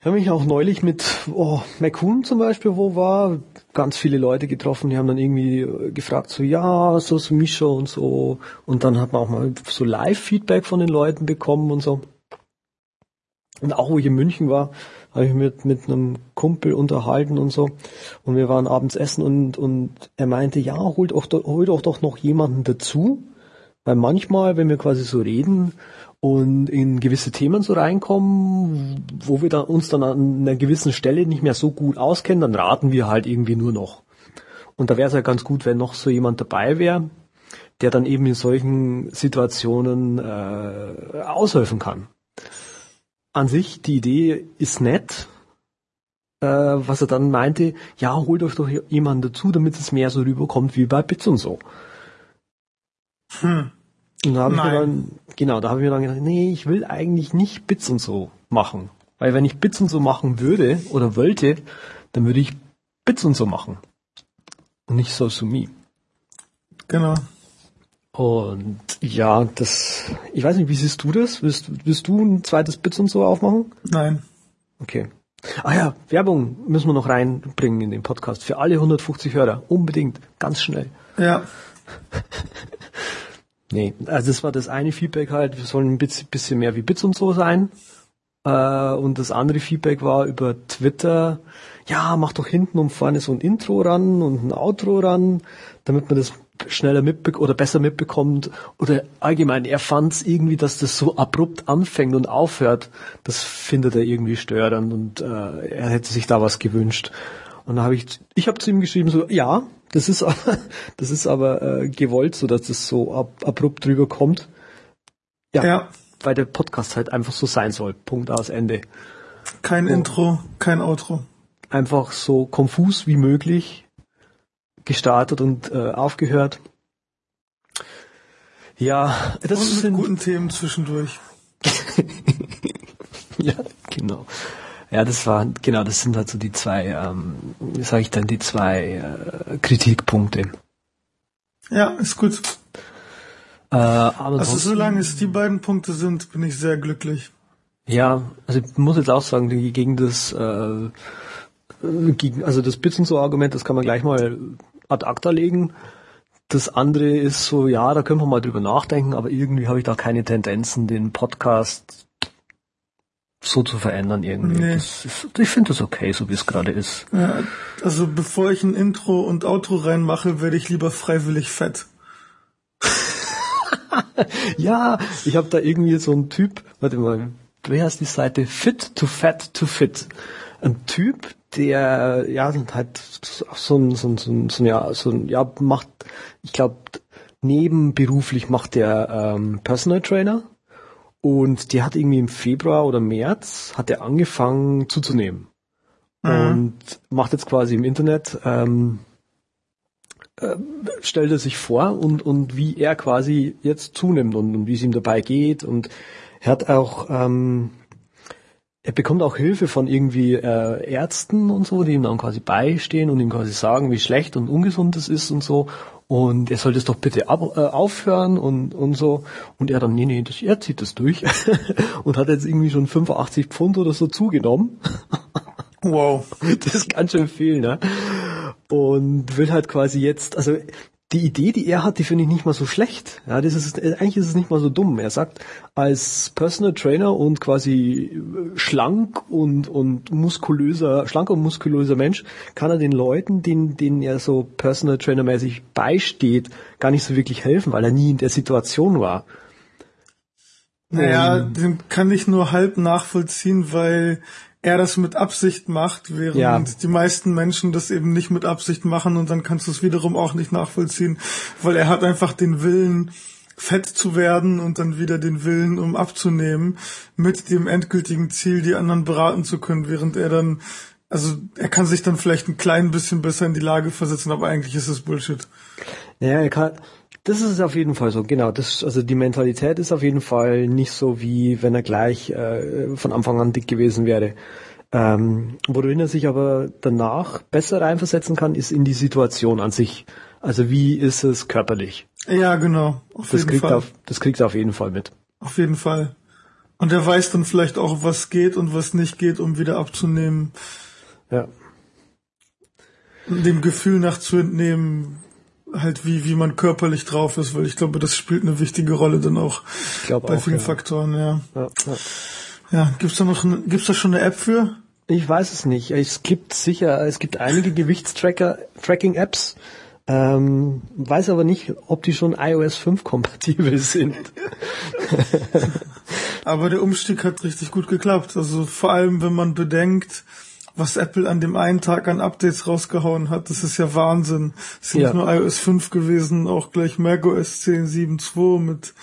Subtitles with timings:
[0.00, 1.04] Ich habe mich auch neulich mit
[1.34, 3.40] oh, McCoon zum Beispiel, wo war,
[3.74, 7.66] ganz viele Leute getroffen, die haben dann irgendwie äh, gefragt, so ja, so so Mischa
[7.66, 8.38] und so.
[8.64, 12.00] Und dann hat man auch mal so Live-Feedback von den Leuten bekommen und so.
[13.60, 14.70] Und auch wo ich in München war,
[15.10, 17.68] habe ich mit, mit einem Kumpel unterhalten und so.
[18.24, 22.18] Und wir waren abends essen und, und er meinte, ja, holt doch, holt doch noch
[22.18, 23.24] jemanden dazu.
[23.88, 25.72] Weil manchmal, wenn wir quasi so reden,
[26.20, 31.24] und in gewisse Themen so reinkommen, wo wir dann, uns dann an einer gewissen Stelle
[31.24, 34.02] nicht mehr so gut auskennen, dann raten wir halt irgendwie nur noch.
[34.76, 37.08] Und da wäre es ja ganz gut, wenn noch so jemand dabei wäre,
[37.80, 42.08] der dann eben in solchen Situationen äh, aushelfen kann.
[43.32, 45.28] An sich, die Idee ist nett,
[46.40, 50.20] äh, was er dann meinte, ja, holt euch doch jemanden dazu, damit es mehr so
[50.20, 51.58] rüberkommt wie bei Bits und so.
[53.40, 53.70] Hm.
[54.24, 56.66] Und da habe ich mir dann, genau, da habe ich mir dann gedacht, nee, ich
[56.66, 58.90] will eigentlich nicht Bits und so machen.
[59.18, 61.56] Weil wenn ich Bits und so machen würde oder wollte,
[62.12, 62.52] dann würde ich
[63.04, 63.78] Bits und so machen.
[64.86, 65.68] Und nicht so me.
[66.88, 67.14] Genau.
[68.12, 71.42] Und ja, das, ich weiß nicht, wie siehst du das?
[71.42, 73.72] Willst, willst du ein zweites Bits und so aufmachen?
[73.84, 74.22] Nein.
[74.80, 75.08] Okay.
[75.62, 78.42] Ah ja, Werbung müssen wir noch reinbringen in den Podcast.
[78.42, 79.62] Für alle 150 Hörer.
[79.68, 80.20] Unbedingt.
[80.38, 80.90] Ganz schnell.
[81.16, 81.44] Ja.
[83.70, 87.04] Nee, also das war das eine Feedback halt, wir sollen ein bisschen mehr wie Bits
[87.04, 87.70] und so sein.
[88.44, 91.40] Äh, und das andere Feedback war über Twitter,
[91.86, 95.42] ja, mach doch hinten und vorne so ein Intro ran und ein Outro ran,
[95.84, 96.32] damit man das
[96.66, 98.50] schneller mitbekommt oder besser mitbekommt.
[98.78, 102.90] Oder allgemein, er fand es irgendwie, dass das so abrupt anfängt und aufhört.
[103.24, 105.24] Das findet er irgendwie störend und äh,
[105.68, 107.12] er hätte sich da was gewünscht.
[107.68, 110.24] Und da habe ich, ich habe zu ihm geschrieben so, ja, das ist,
[110.96, 114.48] das ist aber äh, gewollt, so dass das so ab, abrupt drüber kommt.
[115.54, 115.88] Ja, ja,
[116.22, 117.92] weil der Podcast halt einfach so sein soll.
[117.92, 118.80] Punkt aus Ende.
[119.60, 121.26] Kein Und Intro, kein Outro.
[121.68, 123.86] Einfach so konfus wie möglich
[124.86, 126.60] gestartet und äh, aufgehört.
[128.78, 131.20] Ja, das und mit sind guten Themen zwischendurch.
[133.36, 133.56] ja,
[133.90, 134.24] genau.
[134.90, 138.38] Ja, das war, genau, das sind halt so die zwei, ähm, sage ich dann, die
[138.38, 139.02] zwei
[139.50, 140.50] äh, Kritikpunkte.
[141.70, 142.40] Ja, ist gut.
[143.70, 147.30] Äh, aber also solange es die beiden Punkte sind, bin ich sehr glücklich.
[147.86, 150.90] Ja, also ich muss jetzt auch sagen, gegen das, äh,
[151.82, 154.38] gegen, also das Bits und so Argument, das kann man gleich mal
[154.88, 155.74] ad acta legen.
[156.48, 159.84] Das andere ist so, ja, da können wir mal drüber nachdenken, aber irgendwie habe ich
[159.84, 162.07] da keine Tendenzen, den Podcast
[163.50, 164.60] so zu verändern irgendwie.
[164.60, 164.76] Nee.
[164.76, 165.06] Ist,
[165.38, 167.06] ich finde das okay, so wie es gerade ist.
[167.12, 167.42] Ja,
[167.82, 171.86] also bevor ich ein Intro und Outro reinmache, werde ich lieber freiwillig fett.
[174.56, 177.30] ja, ich habe da irgendwie so einen Typ, warte mal,
[177.66, 178.46] wer heißt die Seite?
[178.46, 180.08] Fit to Fat to Fit.
[180.60, 185.10] Ein Typ, der ja halt so ein, so ein, so ein, so ein ja, so
[185.10, 185.88] ein, ja macht,
[186.42, 186.76] ich glaube,
[187.40, 190.42] nebenberuflich macht der ähm, Personal Trainer
[191.20, 195.48] und die hat irgendwie im Februar oder März hat er angefangen zuzunehmen.
[196.22, 196.30] Mhm.
[196.30, 199.00] Und macht jetzt quasi im Internet, ähm,
[200.36, 200.56] äh,
[201.00, 204.82] stellt er sich vor und, und wie er quasi jetzt zunimmt und, und wie es
[204.82, 205.64] ihm dabei geht.
[205.64, 205.88] Und
[206.40, 207.70] er hat auch, ähm,
[208.88, 213.10] er bekommt auch Hilfe von irgendwie äh, Ärzten und so, die ihm dann quasi beistehen
[213.10, 215.66] und ihm quasi sagen, wie schlecht und ungesund es ist und so
[216.06, 219.24] und er soll das doch bitte ab, äh, aufhören und, und so.
[219.58, 221.22] Und er dann, nee, nee, das, er zieht das durch
[222.04, 224.80] und hat jetzt irgendwie schon 85 Pfund oder so zugenommen.
[225.82, 226.24] wow.
[226.64, 227.78] Das kann schon viel, ne?
[228.70, 230.56] Und will halt quasi jetzt, also
[231.12, 233.22] die Idee, die er hat, die finde ich nicht mal so schlecht.
[233.26, 234.98] Ja, das ist, eigentlich ist es nicht mal so dumm.
[234.98, 235.40] Er sagt,
[235.74, 242.24] als Personal Trainer und quasi äh, schlank und, und muskulöser, schlanker und muskulöser Mensch,
[242.54, 247.16] kann er den Leuten, denen, denen er so Personal Trainer mäßig beisteht, gar nicht so
[247.16, 249.24] wirklich helfen, weil er nie in der Situation war.
[250.90, 254.22] Naja, den kann ich nur halb nachvollziehen, weil
[254.62, 256.58] er das mit Absicht macht, während ja.
[256.58, 260.16] die meisten Menschen das eben nicht mit Absicht machen und dann kannst du es wiederum
[260.16, 261.18] auch nicht nachvollziehen,
[261.62, 263.12] weil er hat einfach den Willen,
[263.58, 266.78] fett zu werden und dann wieder den Willen, um abzunehmen,
[267.16, 270.60] mit dem endgültigen Ziel, die anderen beraten zu können, während er dann,
[271.10, 274.46] also er kann sich dann vielleicht ein klein bisschen besser in die Lage versetzen, aber
[274.46, 275.48] eigentlich ist es Bullshit.
[276.20, 276.72] Naja, er kann,
[277.28, 278.50] das ist auf jeden Fall so, genau.
[278.50, 282.96] Das, also die Mentalität ist auf jeden Fall nicht so, wie wenn er gleich äh,
[282.96, 284.34] von Anfang an dick gewesen wäre.
[284.92, 290.06] Ähm, worin er sich aber danach besser reinversetzen kann, ist in die Situation an sich.
[290.40, 292.06] Also wie ist es körperlich?
[292.26, 293.02] Ja, genau.
[293.12, 293.74] Auf das jeden kriegt Fall.
[293.74, 295.12] Auf, das kriegt er auf jeden Fall mit.
[295.38, 296.16] Auf jeden Fall.
[296.78, 300.52] Und er weiß dann vielleicht auch, was geht und was nicht geht, um wieder abzunehmen.
[301.30, 301.48] Ja.
[303.26, 305.18] Dem Gefühl nach zu entnehmen,
[305.74, 309.18] halt wie, wie man körperlich drauf ist, weil ich glaube, das spielt eine wichtige Rolle
[309.20, 309.62] dann auch
[310.08, 310.62] bei auch, vielen ja.
[310.62, 311.40] Faktoren, ja.
[311.54, 311.96] Ja, ja.
[312.70, 314.76] Ja, gibt's da noch, eine- gibt's da schon eine App für?
[315.06, 315.90] Ich weiß es nicht.
[315.90, 319.56] Es gibt sicher, es gibt einige Gewichtstracker, Tracking-Apps,
[320.06, 324.16] ähm, weiß aber nicht, ob die schon iOS 5 kompatibel sind.
[326.44, 328.36] Aber der Umstieg hat richtig gut geklappt.
[328.36, 330.24] Also vor allem, wenn man bedenkt,
[330.78, 334.54] was Apple an dem einen Tag an Updates rausgehauen hat, das ist ja Wahnsinn.
[334.80, 335.00] Es ist Ja.
[335.08, 338.94] nicht nur iOS 5 gewesen, auch gleich macOS 10.7.2 mit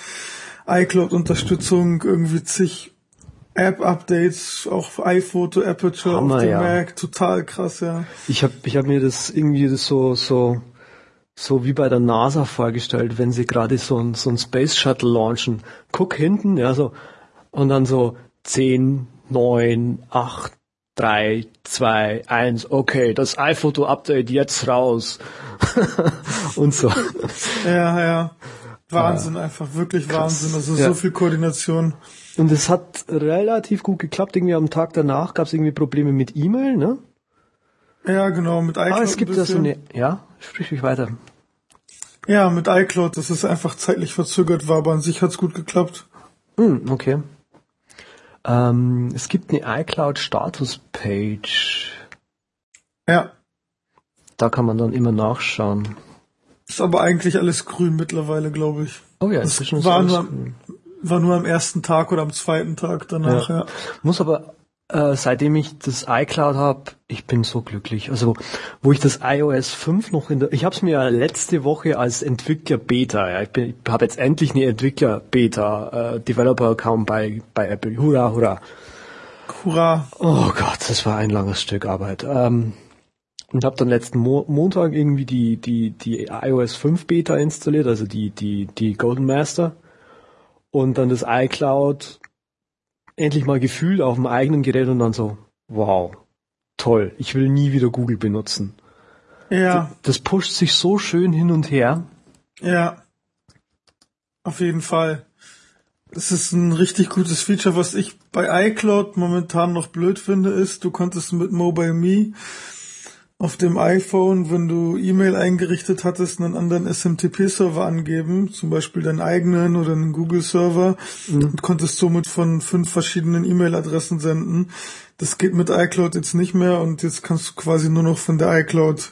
[0.67, 2.91] iCloud-Unterstützung, irgendwie zig
[3.53, 6.59] App-Updates, auch iPhoto, Aperture Hammer, auf dem ja.
[6.61, 8.03] Mac, total krass, ja.
[8.27, 10.61] Ich habe ich hab mir das irgendwie das so, so,
[11.35, 15.09] so wie bei der NASA vorgestellt, wenn sie gerade so ein, so ein Space Shuttle
[15.09, 15.61] launchen.
[15.93, 16.91] Guck hinten, ja, so,
[17.51, 20.51] und dann so 10, 9, 8,
[20.95, 25.19] 3, 2, 1, okay, das iPhoto-Update jetzt raus.
[26.55, 26.91] und so.
[27.65, 28.31] Ja, ja.
[28.89, 30.53] Wahnsinn, einfach wirklich Wahnsinn.
[30.53, 30.87] Also Ja.
[30.87, 31.95] so viel Koordination.
[32.37, 34.35] Und es hat relativ gut geklappt.
[34.35, 36.97] Irgendwie am Tag danach gab es irgendwie Probleme mit E-Mail, ne?
[38.07, 38.93] Ja, genau, mit iCloud.
[38.93, 41.09] Aber es gibt ja so eine, ja, sprich mich weiter.
[42.27, 46.05] Ja, mit iCloud, dass es einfach zeitlich verzögert war, aber an sich hat's gut geklappt.
[46.57, 47.17] Hm, okay.
[48.45, 51.91] Ähm, es gibt eine iCloud Status Page.
[53.07, 53.31] Ja,
[54.37, 55.95] Da kann man dann immer nachschauen.
[56.67, 59.01] ist aber eigentlich alles grün mittlerweile, glaube ich.
[59.19, 60.55] Oh ja, Das inzwischen ist war alles nur, grün.
[61.01, 63.65] war nur am ersten Tag oder am zweiten Tag danach, ja.
[64.03, 64.54] Muss aber,
[64.89, 68.09] äh, seitdem ich das iCloud habe, ich bin so glücklich.
[68.11, 68.35] Also,
[68.81, 71.97] wo ich das iOS 5 noch in der, ich habe es mir ja letzte Woche
[71.97, 76.69] als Entwickler Beta, ja, ich, bin- ich habe jetzt endlich eine Entwickler Beta, äh, Developer
[76.71, 77.97] Account bei, bei Apple.
[77.97, 78.61] Hurra, hurra.
[79.63, 80.07] Hurra.
[80.19, 82.23] Oh Gott, das war ein langes Stück Arbeit.
[82.23, 82.73] Ähm,
[83.51, 88.05] und habe dann letzten Mo Montag irgendwie die, die, die iOS 5 Beta installiert, also
[88.05, 89.75] die, die, die Golden Master.
[90.71, 92.19] Und dann das iCloud
[93.17, 96.15] endlich mal gefühlt auf dem eigenen Gerät und dann so, wow,
[96.77, 98.73] toll, ich will nie wieder Google benutzen.
[99.49, 102.03] Ja, Das pusht sich so schön hin und her.
[102.61, 103.01] ja.
[104.43, 105.25] Auf jeden Fall.
[106.11, 110.83] Es ist ein richtig gutes Feature, was ich bei iCloud momentan noch blöd finde, ist,
[110.83, 112.33] du konntest mit MobileMe
[113.37, 119.19] auf dem iPhone, wenn du E-Mail eingerichtet hattest, einen anderen SMTP-Server angeben, zum Beispiel deinen
[119.19, 120.95] eigenen oder einen Google-Server
[121.31, 124.69] und konntest somit von fünf verschiedenen E-Mail-Adressen senden.
[125.17, 128.37] Das geht mit iCloud jetzt nicht mehr und jetzt kannst du quasi nur noch von
[128.37, 129.11] der iCloud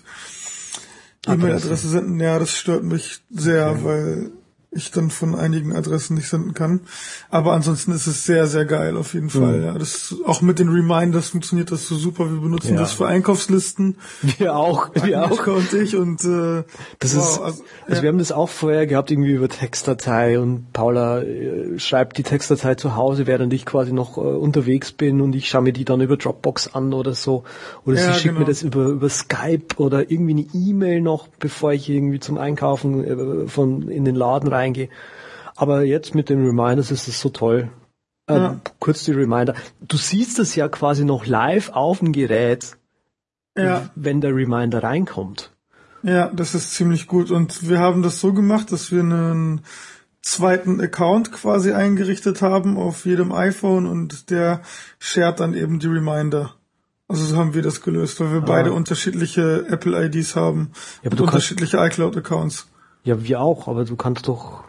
[1.28, 2.20] E-Mail-Adresse senden.
[2.22, 4.32] Ja, das stört mich sehr, weil
[4.76, 6.82] ich dann von einigen Adressen nicht senden kann.
[7.30, 9.64] Aber ansonsten ist es sehr, sehr geil auf jeden Fall.
[9.64, 12.32] Ja, das auch mit den Reminders funktioniert das so super.
[12.32, 12.80] Wir benutzen Ja.
[12.80, 13.98] das für Einkaufslisten.
[14.38, 15.40] Wir auch, wir auch.
[15.44, 16.64] Agnieszka und ich und äh,
[17.00, 18.02] Das wow, ist, also, also ja.
[18.02, 22.76] wir haben das auch vorher gehabt, irgendwie über Textdatei und Paula äh, schreibt die Textdatei
[22.76, 26.02] zu Hause, während ich quasi noch äh, unterwegs bin und ich schaue mir die dann
[26.02, 27.44] über Dropbox an oder so.
[27.86, 28.48] Oder sie schickt mir genau.
[28.48, 33.48] das über, über Skype oder irgendwie eine E-Mail noch, bevor ich irgendwie zum Einkaufen äh,
[33.48, 34.90] von in den Laden reingehe.
[35.56, 37.70] Aber jetzt mit den Reminders ist es so toll.
[38.28, 38.60] Äh, Ja.
[38.80, 39.54] Kurz die Reminder.
[39.82, 42.78] Du siehst es ja quasi noch live auf dem Gerät,
[43.58, 45.52] ja, wenn der Reminder reinkommt.
[46.02, 47.32] ja, das ist ziemlich gut.
[47.32, 49.62] Und wir haben das so gemacht, dass wir einen
[50.22, 54.62] zweiten Account quasi eingerichtet haben auf jedem iPhone und der
[55.00, 56.56] shared dann eben die Reminder.
[57.10, 60.72] Also so haben wir das gelöst, weil wir beide unterschiedliche Apple IDs haben
[61.04, 62.68] Ja, und unterschiedliche iCloud Accounts.
[63.04, 64.64] Ja, wir auch, aber du kannst doch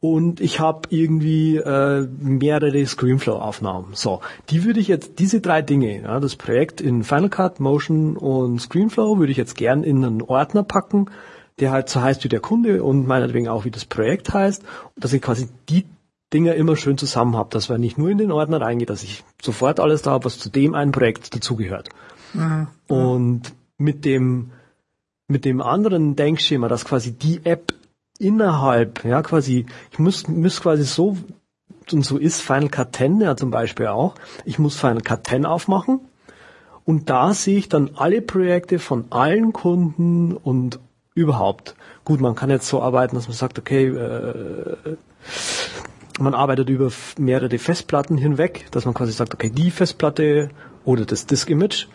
[0.00, 3.88] und ich habe irgendwie äh, mehrere Screenflow Aufnahmen.
[3.94, 4.20] So,
[4.50, 8.60] die würde ich jetzt diese drei Dinge, ja, das Projekt in Final Cut, Motion und
[8.60, 11.06] Screenflow würde ich jetzt gern in einen Ordner packen,
[11.58, 14.62] der halt so heißt wie der Kunde und meinetwegen auch wie das Projekt heißt,
[14.96, 15.84] dass ich quasi die
[16.32, 19.24] Dinge immer schön zusammen habe, dass man nicht nur in den Ordner reingeht, dass ich
[19.42, 21.88] sofort alles da habe, was zu dem einen Projekt dazugehört.
[22.34, 22.68] Mhm.
[22.86, 23.42] Und
[23.78, 24.50] mit dem
[25.28, 27.74] mit dem anderen Denkschema, dass quasi die App
[28.18, 31.16] innerhalb, ja quasi, ich muss, muss quasi so
[31.92, 34.14] und so ist Final Cut 10 ja zum Beispiel auch.
[34.44, 36.00] Ich muss Final Cut 10 aufmachen
[36.84, 40.80] und da sehe ich dann alle Projekte von allen Kunden und
[41.14, 41.74] überhaupt.
[42.04, 44.96] Gut, man kann jetzt so arbeiten, dass man sagt, okay, äh,
[46.18, 50.50] man arbeitet über mehrere Festplatten hinweg, dass man quasi sagt, okay, die Festplatte
[50.84, 51.86] oder das Disk Image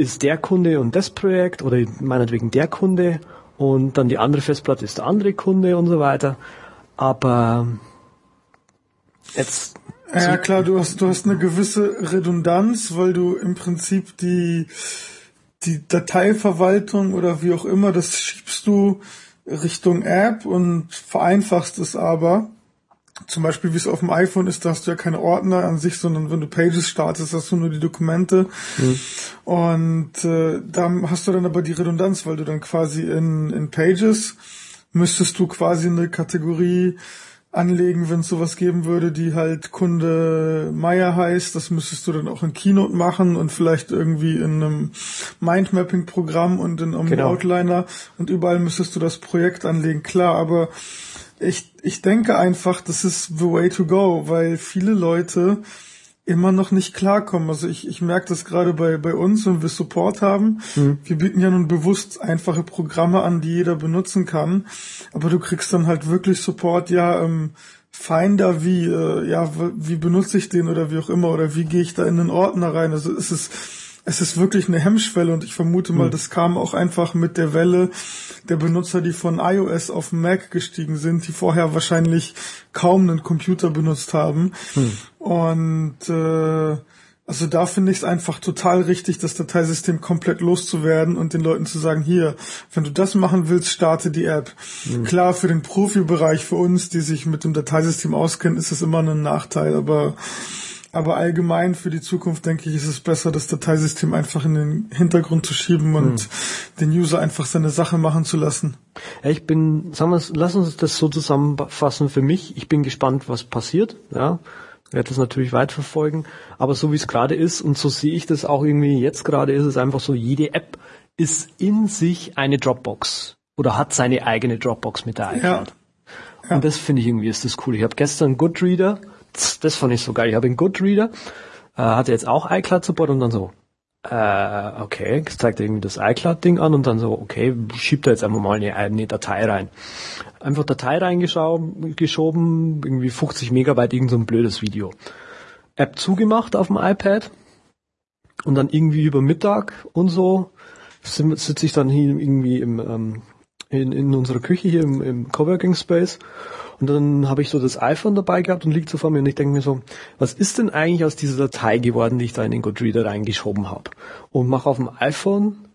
[0.00, 3.20] ist der Kunde und das Projekt oder meinetwegen der Kunde
[3.58, 6.38] und dann die andere Festplatte ist der andere Kunde und so weiter.
[6.96, 7.68] Aber
[9.34, 9.76] jetzt.
[10.12, 14.66] Ja klar, du hast, du hast eine gewisse Redundanz, weil du im Prinzip die,
[15.64, 19.00] die Dateiverwaltung oder wie auch immer, das schiebst du
[19.46, 22.48] Richtung App und vereinfachst es aber.
[23.26, 25.78] Zum Beispiel, wie es auf dem iPhone ist, da hast du ja keine Ordner an
[25.78, 28.46] sich, sondern wenn du Pages startest, hast du nur die Dokumente.
[28.78, 29.00] Mhm.
[29.44, 33.70] Und äh, da hast du dann aber die Redundanz, weil du dann quasi in, in
[33.70, 34.36] Pages
[34.92, 36.96] müsstest du quasi eine Kategorie
[37.52, 41.54] anlegen, wenn es sowas geben würde, die halt Kunde Meier heißt.
[41.56, 44.90] Das müsstest du dann auch in Keynote machen und vielleicht irgendwie in einem
[45.40, 47.30] Mindmapping-Programm und in einem genau.
[47.30, 47.86] Outliner
[48.18, 50.04] und überall müsstest du das Projekt anlegen.
[50.04, 50.68] Klar, aber
[51.40, 55.62] ich, ich denke einfach, das ist the way to go, weil viele Leute
[56.26, 57.48] immer noch nicht klarkommen.
[57.48, 60.60] Also ich, ich merke das gerade bei, bei uns, wenn wir Support haben.
[60.76, 60.98] Mhm.
[61.02, 64.66] Wir bieten ja nun bewusst einfache Programme an, die jeder benutzen kann.
[65.12, 67.50] Aber du kriegst dann halt wirklich Support, ja, ähm,
[67.90, 71.82] Finder wie, äh, ja, wie benutze ich den oder wie auch immer oder wie gehe
[71.82, 72.92] ich da in den Ordner rein.
[72.92, 73.52] Also es ist
[74.10, 76.10] es ist wirklich eine Hemmschwelle und ich vermute mal, hm.
[76.10, 77.90] das kam auch einfach mit der Welle
[78.48, 82.34] der Benutzer, die von iOS auf Mac gestiegen sind, die vorher wahrscheinlich
[82.72, 84.52] kaum einen Computer benutzt haben.
[84.74, 84.92] Hm.
[85.20, 86.76] Und äh,
[87.24, 91.64] also da finde ich es einfach total richtig, das Dateisystem komplett loszuwerden und den Leuten
[91.64, 92.34] zu sagen, hier,
[92.74, 94.52] wenn du das machen willst, starte die App.
[94.86, 95.04] Mhm.
[95.04, 98.98] Klar, für den Profibereich, für uns, die sich mit dem Dateisystem auskennen, ist es immer
[98.98, 100.16] ein Nachteil, aber
[100.92, 104.90] aber allgemein für die Zukunft denke ich, ist es besser, das Dateisystem einfach in den
[104.92, 106.28] Hintergrund zu schieben und hm.
[106.80, 108.76] den User einfach seine Sache machen zu lassen.
[109.22, 112.56] Ja, ich bin, sagen wir, lass uns das so zusammenfassen für mich.
[112.56, 113.96] Ich bin gespannt, was passiert.
[114.12, 114.40] Ja,
[114.90, 116.26] werde das natürlich weiterverfolgen.
[116.58, 119.52] Aber so wie es gerade ist und so sehe ich das auch irgendwie jetzt gerade
[119.52, 120.78] ist es einfach so, jede App
[121.16, 125.42] ist in sich eine Dropbox oder hat seine eigene Dropbox mit der iCloud.
[125.42, 125.66] Ja.
[126.48, 126.56] Ja.
[126.56, 127.76] Und das finde ich irgendwie ist das cool.
[127.76, 129.00] Ich habe gestern Goodreader
[129.32, 130.28] das fand ich so geil.
[130.28, 131.10] Ich habe einen Goodreader,
[131.76, 133.52] äh, hatte jetzt auch iCloud-Support und dann so,
[134.08, 138.40] äh, okay, zeigt irgendwie das iCloud-Ding an und dann so, okay, schiebt da jetzt einfach
[138.40, 139.68] mal eine, eine Datei rein.
[140.40, 141.82] Einfach Datei reingeschoben,
[142.84, 144.92] irgendwie 50 Megabyte, irgend so ein blödes Video.
[145.76, 147.30] App zugemacht auf dem iPad
[148.44, 150.50] und dann irgendwie über Mittag und so
[151.02, 153.22] sitze ich dann hier irgendwie im, ähm,
[153.70, 156.18] in, in unserer Küche hier im, im Coworking Space
[156.80, 159.26] und dann habe ich so das iPhone dabei gehabt und liegt so vor mir und
[159.26, 159.80] ich denke mir so,
[160.18, 163.70] was ist denn eigentlich aus dieser Datei geworden, die ich da in den Goodreader reingeschoben
[163.70, 163.90] habe?
[164.30, 165.68] Und mache auf dem iPhone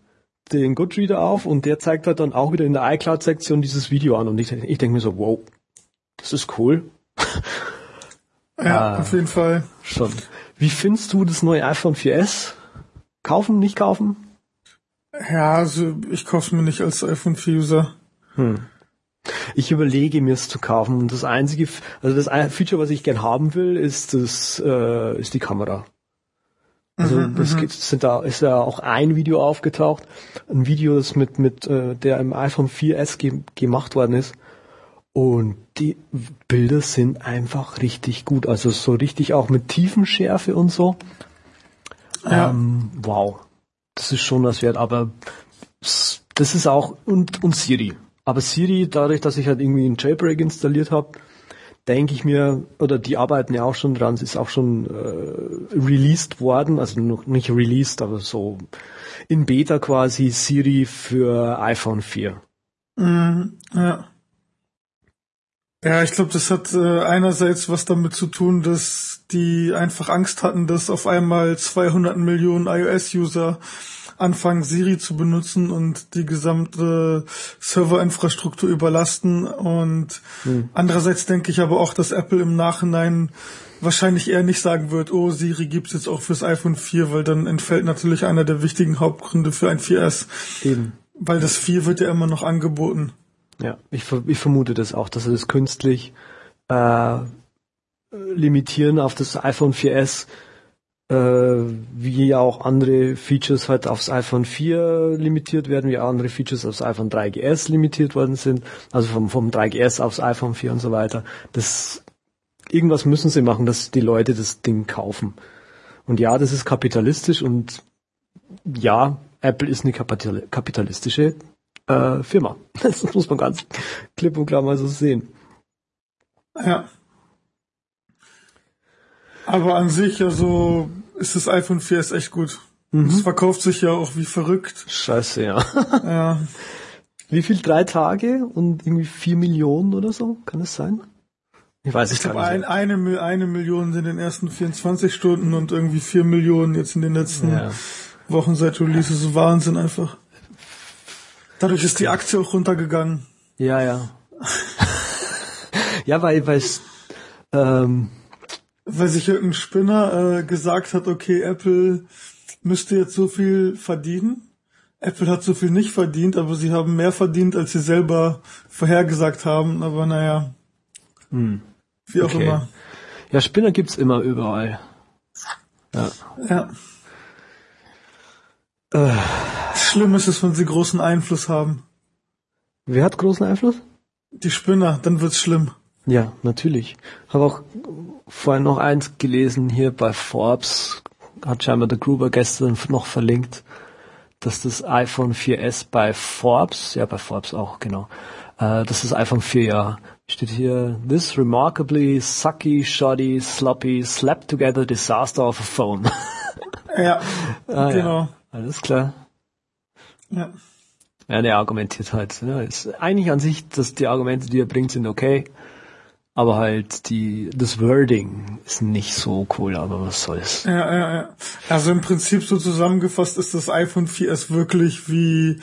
[0.52, 4.16] den Goodreader auf und der zeigt halt dann auch wieder in der iCloud-Sektion dieses Video
[4.16, 5.40] an und ich, ich denke mir so, wow,
[6.16, 6.84] das ist cool.
[8.58, 9.64] Ja, ah, auf jeden Fall.
[9.82, 10.10] Schon.
[10.56, 12.54] Wie findest du das neue iPhone 4S?
[13.22, 14.16] Kaufen, nicht kaufen?
[15.30, 17.94] Ja, also ich kaufe es mir nicht als iPhone 4-User.
[18.36, 18.60] Hm.
[19.58, 21.66] Ich überlege mir es zu kaufen und das einzige,
[22.02, 25.86] also das Feature, was ich gern haben will, ist das, äh, ist die Kamera.
[26.98, 27.68] Also mhm, es mhm.
[27.68, 30.02] sind da ist ja auch ein Video aufgetaucht,
[30.50, 34.34] ein Video, das mit mit äh, der im iPhone 4S ge gemacht worden ist
[35.14, 35.96] und die
[36.48, 40.96] Bilder sind einfach richtig gut, also so richtig auch mit Tiefenschärfe und so.
[42.24, 42.50] Ja.
[42.50, 43.40] Ähm, wow,
[43.94, 45.10] das ist schon was wert, aber
[45.80, 47.94] das ist auch und und Siri.
[48.26, 51.12] Aber Siri, dadurch, dass ich halt irgendwie einen Jailbreak installiert habe,
[51.86, 55.76] denke ich mir, oder die arbeiten ja auch schon dran, es ist auch schon äh,
[55.78, 58.58] released worden, also noch nicht released, aber so
[59.28, 62.42] in Beta quasi Siri für iPhone 4.
[62.96, 64.08] Mm, ja.
[65.84, 70.42] Ja, ich glaube, das hat äh, einerseits was damit zu tun, dass die einfach Angst
[70.42, 73.60] hatten, dass auf einmal 200 Millionen iOS-User
[74.18, 77.24] anfangen, Siri zu benutzen und die gesamte
[77.60, 79.46] Serverinfrastruktur überlasten.
[79.46, 80.68] Und hm.
[80.72, 83.30] andererseits denke ich aber auch, dass Apple im Nachhinein
[83.80, 87.46] wahrscheinlich eher nicht sagen wird, oh, Siri gibt's jetzt auch fürs iPhone 4, weil dann
[87.46, 90.26] entfällt natürlich einer der wichtigen Hauptgründe für ein 4S.
[90.62, 90.92] Eben.
[91.14, 93.12] Weil das 4 wird ja immer noch angeboten.
[93.60, 96.12] Ja, ich, ich vermute das auch, dass sie das künstlich
[96.68, 97.18] äh,
[98.10, 100.26] limitieren auf das iPhone 4S
[101.08, 106.28] äh, wie ja auch andere Features halt aufs iPhone 4 limitiert werden, wie auch andere
[106.28, 110.80] Features aufs iPhone 3GS limitiert worden sind, also vom, vom 3GS aufs iPhone 4 und
[110.80, 111.24] so weiter.
[111.52, 112.04] Das,
[112.70, 115.34] irgendwas müssen sie machen, dass die Leute das Ding kaufen.
[116.06, 117.82] Und ja, das ist kapitalistisch und
[118.64, 121.34] ja, Apple ist eine kapitalistische
[121.86, 122.56] äh, Firma.
[122.82, 123.64] Das muss man ganz
[124.16, 125.28] klipp und klar mal so sehen.
[126.56, 126.88] Ja.
[129.46, 132.60] Aber an sich, also, ist das iPhone 4S echt gut.
[132.90, 133.08] Mhm.
[133.08, 134.84] Es verkauft sich ja auch wie verrückt.
[134.88, 135.64] Scheiße, ja.
[136.04, 136.40] ja.
[137.28, 137.56] Wie viel?
[137.56, 140.38] Drei Tage und irgendwie vier Millionen oder so?
[140.46, 141.00] Kann es sein?
[141.82, 146.00] Ich weiß ich glaube, ein, eine, eine Million in den ersten 24 Stunden und irgendwie
[146.00, 147.70] vier Millionen jetzt in den letzten ja.
[148.28, 149.14] Wochen seit Release.
[149.14, 150.16] So Wahnsinn einfach.
[151.60, 153.26] Dadurch ist die Aktie auch runtergegangen.
[153.56, 154.10] Ja, ja.
[156.06, 156.82] ja, weil, weil es,
[157.52, 158.10] ähm,
[158.86, 162.04] weil sich irgendein Spinner äh, gesagt hat, okay, Apple
[162.62, 164.42] müsste jetzt so viel verdienen.
[165.00, 169.44] Apple hat so viel nicht verdient, aber sie haben mehr verdient, als sie selber vorhergesagt
[169.44, 169.82] haben.
[169.82, 170.54] Aber naja.
[171.30, 171.60] Hm.
[172.06, 172.44] Wie auch okay.
[172.44, 172.68] immer.
[173.32, 174.80] Ja, Spinner gibt's immer überall.
[175.92, 176.10] Ja.
[176.48, 176.70] ja.
[178.92, 179.16] Äh.
[179.74, 181.82] Schlimm ist es, wenn sie großen Einfluss haben.
[182.86, 183.76] Wer hat großen Einfluss?
[184.30, 185.72] Die Spinner, dann wird's schlimm.
[186.06, 186.96] Ja, natürlich.
[187.28, 187.62] Habe auch
[188.28, 191.02] vorhin noch eins gelesen hier bei Forbes,
[191.44, 193.64] hat scheinbar der Gruber gestern noch verlinkt,
[194.40, 198.08] dass das iPhone 4S bei Forbes, ja bei Forbes auch, genau,
[198.58, 204.84] äh, dass das iPhone 4 ja steht hier, this remarkably sucky, shoddy, sloppy, slapped together
[204.84, 206.10] disaster of a phone.
[206.98, 207.20] ja,
[207.68, 208.20] ah, genau.
[208.20, 208.28] Ja.
[208.50, 209.12] Alles klar.
[210.30, 210.50] Ja.
[211.28, 212.40] Ja, der argumentiert halt.
[212.42, 215.44] Ja, ist eigentlich an sich, dass die Argumente, die er bringt, sind okay.
[216.36, 220.64] Aber halt die, das Wording ist nicht so cool, aber was soll's.
[220.64, 221.28] Ja, ja, ja.
[221.70, 225.58] Also im Prinzip so zusammengefasst ist das iPhone 4S wirklich wie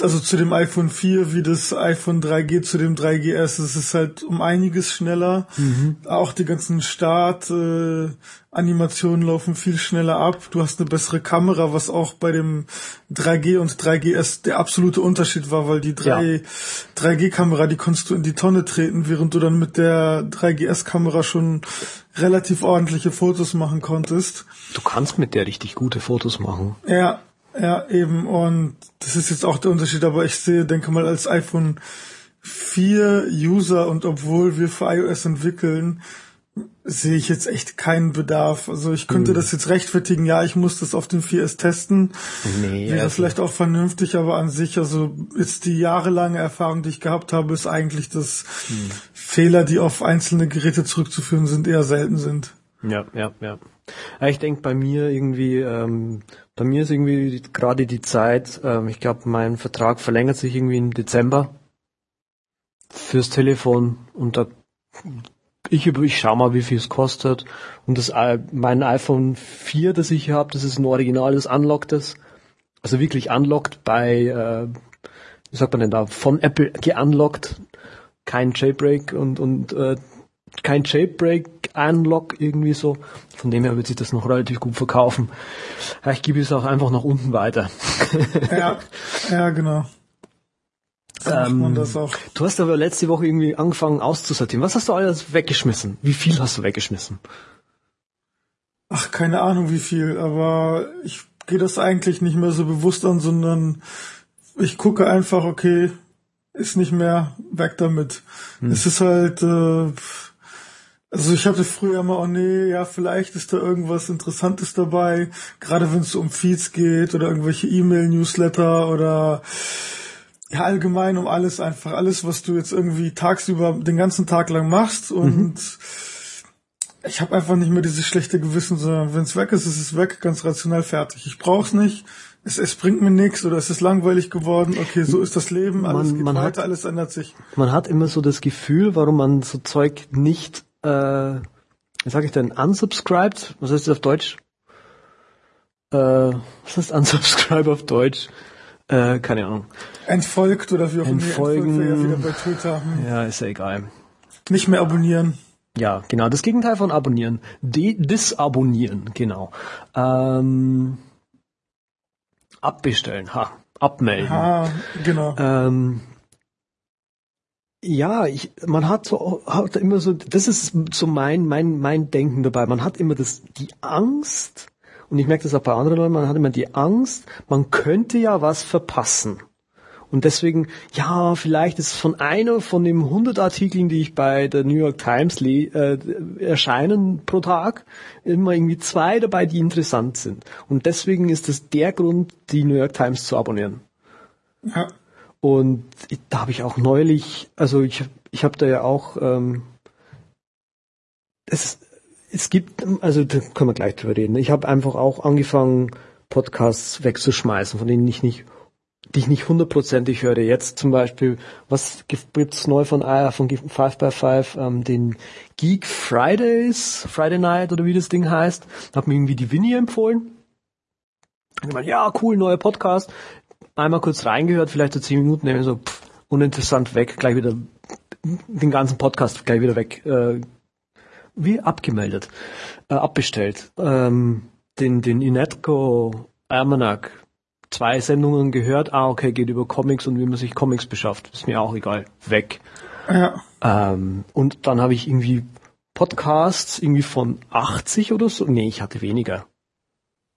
[0.00, 3.62] also zu dem iPhone 4 wie das iPhone 3G zu dem 3GS.
[3.62, 5.46] Es ist halt um einiges schneller.
[5.56, 5.96] Mhm.
[6.06, 10.48] Auch die ganzen Start-Animationen äh, laufen viel schneller ab.
[10.50, 12.64] Du hast eine bessere Kamera, was auch bei dem
[13.12, 16.40] 3G und 3GS der absolute Unterschied war, weil die 3, ja.
[16.96, 21.60] 3G-Kamera, die konntest du in die Tonne treten, während du dann mit der 3GS-Kamera schon
[22.16, 24.46] relativ ordentliche Fotos machen konntest.
[24.72, 26.76] Du kannst mit der richtig gute Fotos machen.
[26.86, 27.20] Ja,
[27.60, 28.26] ja, eben.
[28.26, 31.80] Und das ist jetzt auch der Unterschied, aber ich sehe, denke mal, als iPhone
[32.40, 36.02] 4 User und obwohl wir für iOS entwickeln,
[36.84, 38.68] sehe ich jetzt echt keinen Bedarf.
[38.68, 39.34] Also ich könnte hm.
[39.34, 42.12] das jetzt rechtfertigen, ja, ich muss das auf dem 4S testen.
[42.60, 46.88] Nee, Wäre also vielleicht auch vernünftig, aber an sich, also ist die jahrelange Erfahrung, die
[46.88, 48.90] ich gehabt habe, ist eigentlich, dass hm.
[49.12, 52.54] Fehler, die auf einzelne Geräte zurückzuführen sind, eher selten sind.
[52.82, 53.58] Ja, ja, ja.
[54.20, 56.20] Ich denke bei mir irgendwie, ähm,
[56.58, 60.76] bei mir ist irgendwie gerade die Zeit, ähm, ich glaube, mein Vertrag verlängert sich irgendwie
[60.76, 61.54] im Dezember
[62.90, 64.46] fürs Telefon und da
[65.70, 67.44] ich, ich schau mal, wie viel es kostet.
[67.86, 68.12] Und das
[68.52, 72.16] mein iPhone 4, das ich habe, das ist ein originales Unlocktes.
[72.82, 74.68] Also wirklich unlocked bei, äh,
[75.50, 77.60] wie sagt man denn da, von Apple geunlockt.
[78.24, 79.96] Kein Jailbreak und, und äh,
[80.62, 82.96] kein Jailbreak-Unlock irgendwie so.
[83.36, 85.30] Von dem her wird sich das noch relativ gut verkaufen.
[86.10, 87.70] Ich gebe es auch einfach nach unten weiter.
[88.50, 88.78] ja,
[89.30, 89.84] ja, genau.
[91.26, 94.62] Ähm, du hast aber letzte Woche irgendwie angefangen auszusortieren.
[94.62, 95.98] Was hast du alles weggeschmissen?
[96.02, 97.18] Wie viel hast du weggeschmissen?
[98.88, 103.20] Ach, keine Ahnung wie viel, aber ich gehe das eigentlich nicht mehr so bewusst an,
[103.20, 103.82] sondern
[104.56, 105.90] ich gucke einfach, okay,
[106.52, 108.22] ist nicht mehr weg damit.
[108.60, 108.70] Hm.
[108.70, 109.92] Es ist halt, äh,
[111.10, 115.92] also ich hatte früher immer, oh nee, ja, vielleicht ist da irgendwas Interessantes dabei, gerade
[115.92, 119.42] wenn es um Feeds geht oder irgendwelche E-Mail-Newsletter oder
[120.50, 124.68] ja, allgemein um alles einfach, alles, was du jetzt irgendwie tagsüber den ganzen Tag lang
[124.68, 125.54] machst und mhm.
[127.04, 129.96] ich habe einfach nicht mehr dieses schlechte Gewissen, sondern wenn es weg ist, ist es
[129.96, 131.26] weg, ganz rational fertig.
[131.26, 132.04] Ich brauch's nicht,
[132.44, 135.86] es, es bringt mir nichts oder es ist langweilig geworden, okay, so ist das Leben,
[135.86, 137.34] alles man, geht man weiter, hat, alles ändert sich.
[137.56, 141.40] Man hat immer so das Gefühl, warum man so Zeug nicht äh,
[142.04, 143.56] wie sage ich denn, unsubscribed?
[143.60, 144.36] Was heißt das auf Deutsch?
[145.92, 148.28] Äh, was heißt unsubscribe auf Deutsch?
[148.88, 149.66] Äh, keine Ahnung.
[150.06, 151.22] Entfolgt oder wie auch immer.
[151.22, 151.88] Entfolgen.
[151.88, 152.82] Ja wieder bei Twitter.
[152.82, 153.06] Hm.
[153.06, 153.84] Ja, ist ja egal.
[154.48, 155.36] Nicht mehr abonnieren.
[155.76, 156.28] Ja, genau.
[156.28, 157.40] Das Gegenteil von abonnieren.
[157.60, 159.52] De disabonnieren, genau.
[159.94, 160.98] Ähm,
[162.60, 163.52] abbestellen, ha.
[163.78, 164.30] Abmelden.
[164.30, 164.70] Ha,
[165.04, 165.36] genau.
[165.38, 166.00] Ähm,
[167.82, 172.42] ja, ich, man hat so, hat immer so, das ist so mein, mein, mein Denken
[172.42, 172.66] dabei.
[172.66, 174.66] Man hat immer das, die Angst,
[175.10, 178.18] und ich merke das auch bei anderen Leuten, man hat immer die Angst, man könnte
[178.18, 179.38] ja was verpassen.
[180.10, 184.64] Und deswegen, ja, vielleicht ist von einer von den 100 Artikeln, die ich bei der
[184.64, 185.98] New York Times äh,
[186.40, 187.84] erscheinen pro Tag,
[188.24, 190.44] immer irgendwie zwei dabei, die interessant sind.
[190.68, 193.80] Und deswegen ist es der Grund, die New York Times zu abonnieren.
[194.62, 194.88] Ja.
[195.40, 195.84] Und
[196.30, 199.62] da habe ich auch neulich, also ich, ich habe da ja auch, ähm,
[201.46, 201.78] es,
[202.30, 204.36] es gibt, also da können wir gleich drüber reden.
[204.36, 205.90] Ich habe einfach auch angefangen,
[206.28, 208.44] Podcasts wegzuschmeißen, von denen ich nicht
[209.14, 210.38] die ich nicht hundertprozentig höre.
[210.38, 215.16] Jetzt zum Beispiel, was gibt's neu von, äh, von 5x5, ähm, den
[215.56, 218.66] Geek Fridays, Friday Night oder wie das Ding heißt.
[218.94, 220.36] Hat mir irgendwie die Winnie empfohlen.
[221.62, 223.12] Und ich meine, ja, cool, neuer Podcast.
[223.78, 227.54] Einmal kurz reingehört, vielleicht so zehn Minuten, so pff, uninteressant weg, gleich wieder
[228.24, 230.40] den ganzen Podcast gleich wieder weg, äh,
[231.36, 232.28] wie abgemeldet,
[232.88, 233.70] äh, abbestellt.
[233.78, 234.48] Ähm,
[234.80, 237.12] den, den Inetco Almanac
[237.70, 241.30] zwei Sendungen gehört, ah, okay, geht über Comics und wie man sich Comics beschafft.
[241.32, 242.06] Ist mir auch egal.
[242.26, 242.60] Weg.
[243.08, 243.42] Ja.
[243.62, 245.44] Ähm, und dann habe ich irgendwie
[245.94, 248.44] Podcasts irgendwie von 80 oder so.
[248.46, 249.46] Nee, ich hatte weniger.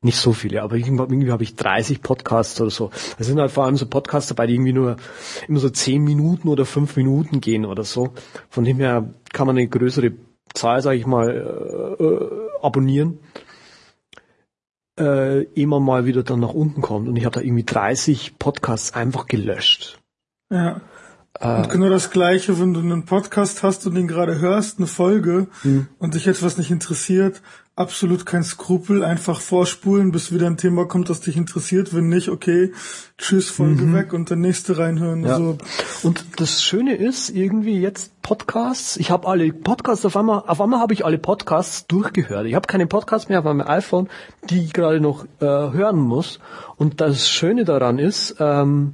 [0.04, 2.90] Nicht so viele, aber irgendwie, habe ich 30 Podcasts oder so.
[3.18, 4.96] Da sind halt vor allem so Podcasts dabei, die irgendwie nur
[5.48, 8.14] immer so 10 Minuten oder 5 Minuten gehen oder so.
[8.50, 10.14] Von dem her kann man eine größere
[10.54, 11.30] Zahl, sage ich mal,
[12.00, 12.30] äh, äh,
[12.64, 13.20] abonnieren
[15.02, 17.08] äh, immer mal wieder dann nach unten kommt.
[17.08, 20.00] Und ich habe da irgendwie 30 Podcasts einfach gelöscht.
[20.50, 20.82] Ja.
[21.40, 24.88] Äh, und genau das Gleiche, wenn du einen Podcast hast und den gerade hörst, eine
[24.88, 25.88] Folge, hm.
[25.98, 27.42] und dich etwas nicht interessiert,
[27.82, 31.94] absolut kein Skrupel, einfach vorspulen, bis wieder ein Thema kommt, das dich interessiert.
[31.94, 32.72] Wenn nicht, okay,
[33.18, 33.94] tschüss, Folge mhm.
[33.96, 35.24] weg und der nächste reinhören.
[35.24, 35.34] Ja.
[35.34, 35.58] Also.
[36.04, 38.98] Und das Schöne ist irgendwie jetzt Podcasts.
[38.98, 42.46] Ich habe alle Podcasts auf einmal, auf einmal habe ich alle Podcasts durchgehört.
[42.46, 44.08] Ich habe keine Podcasts mehr auf meinem iPhone,
[44.50, 46.40] die ich gerade noch äh, hören muss.
[46.78, 48.94] Und das Schöne daran ist, ähm,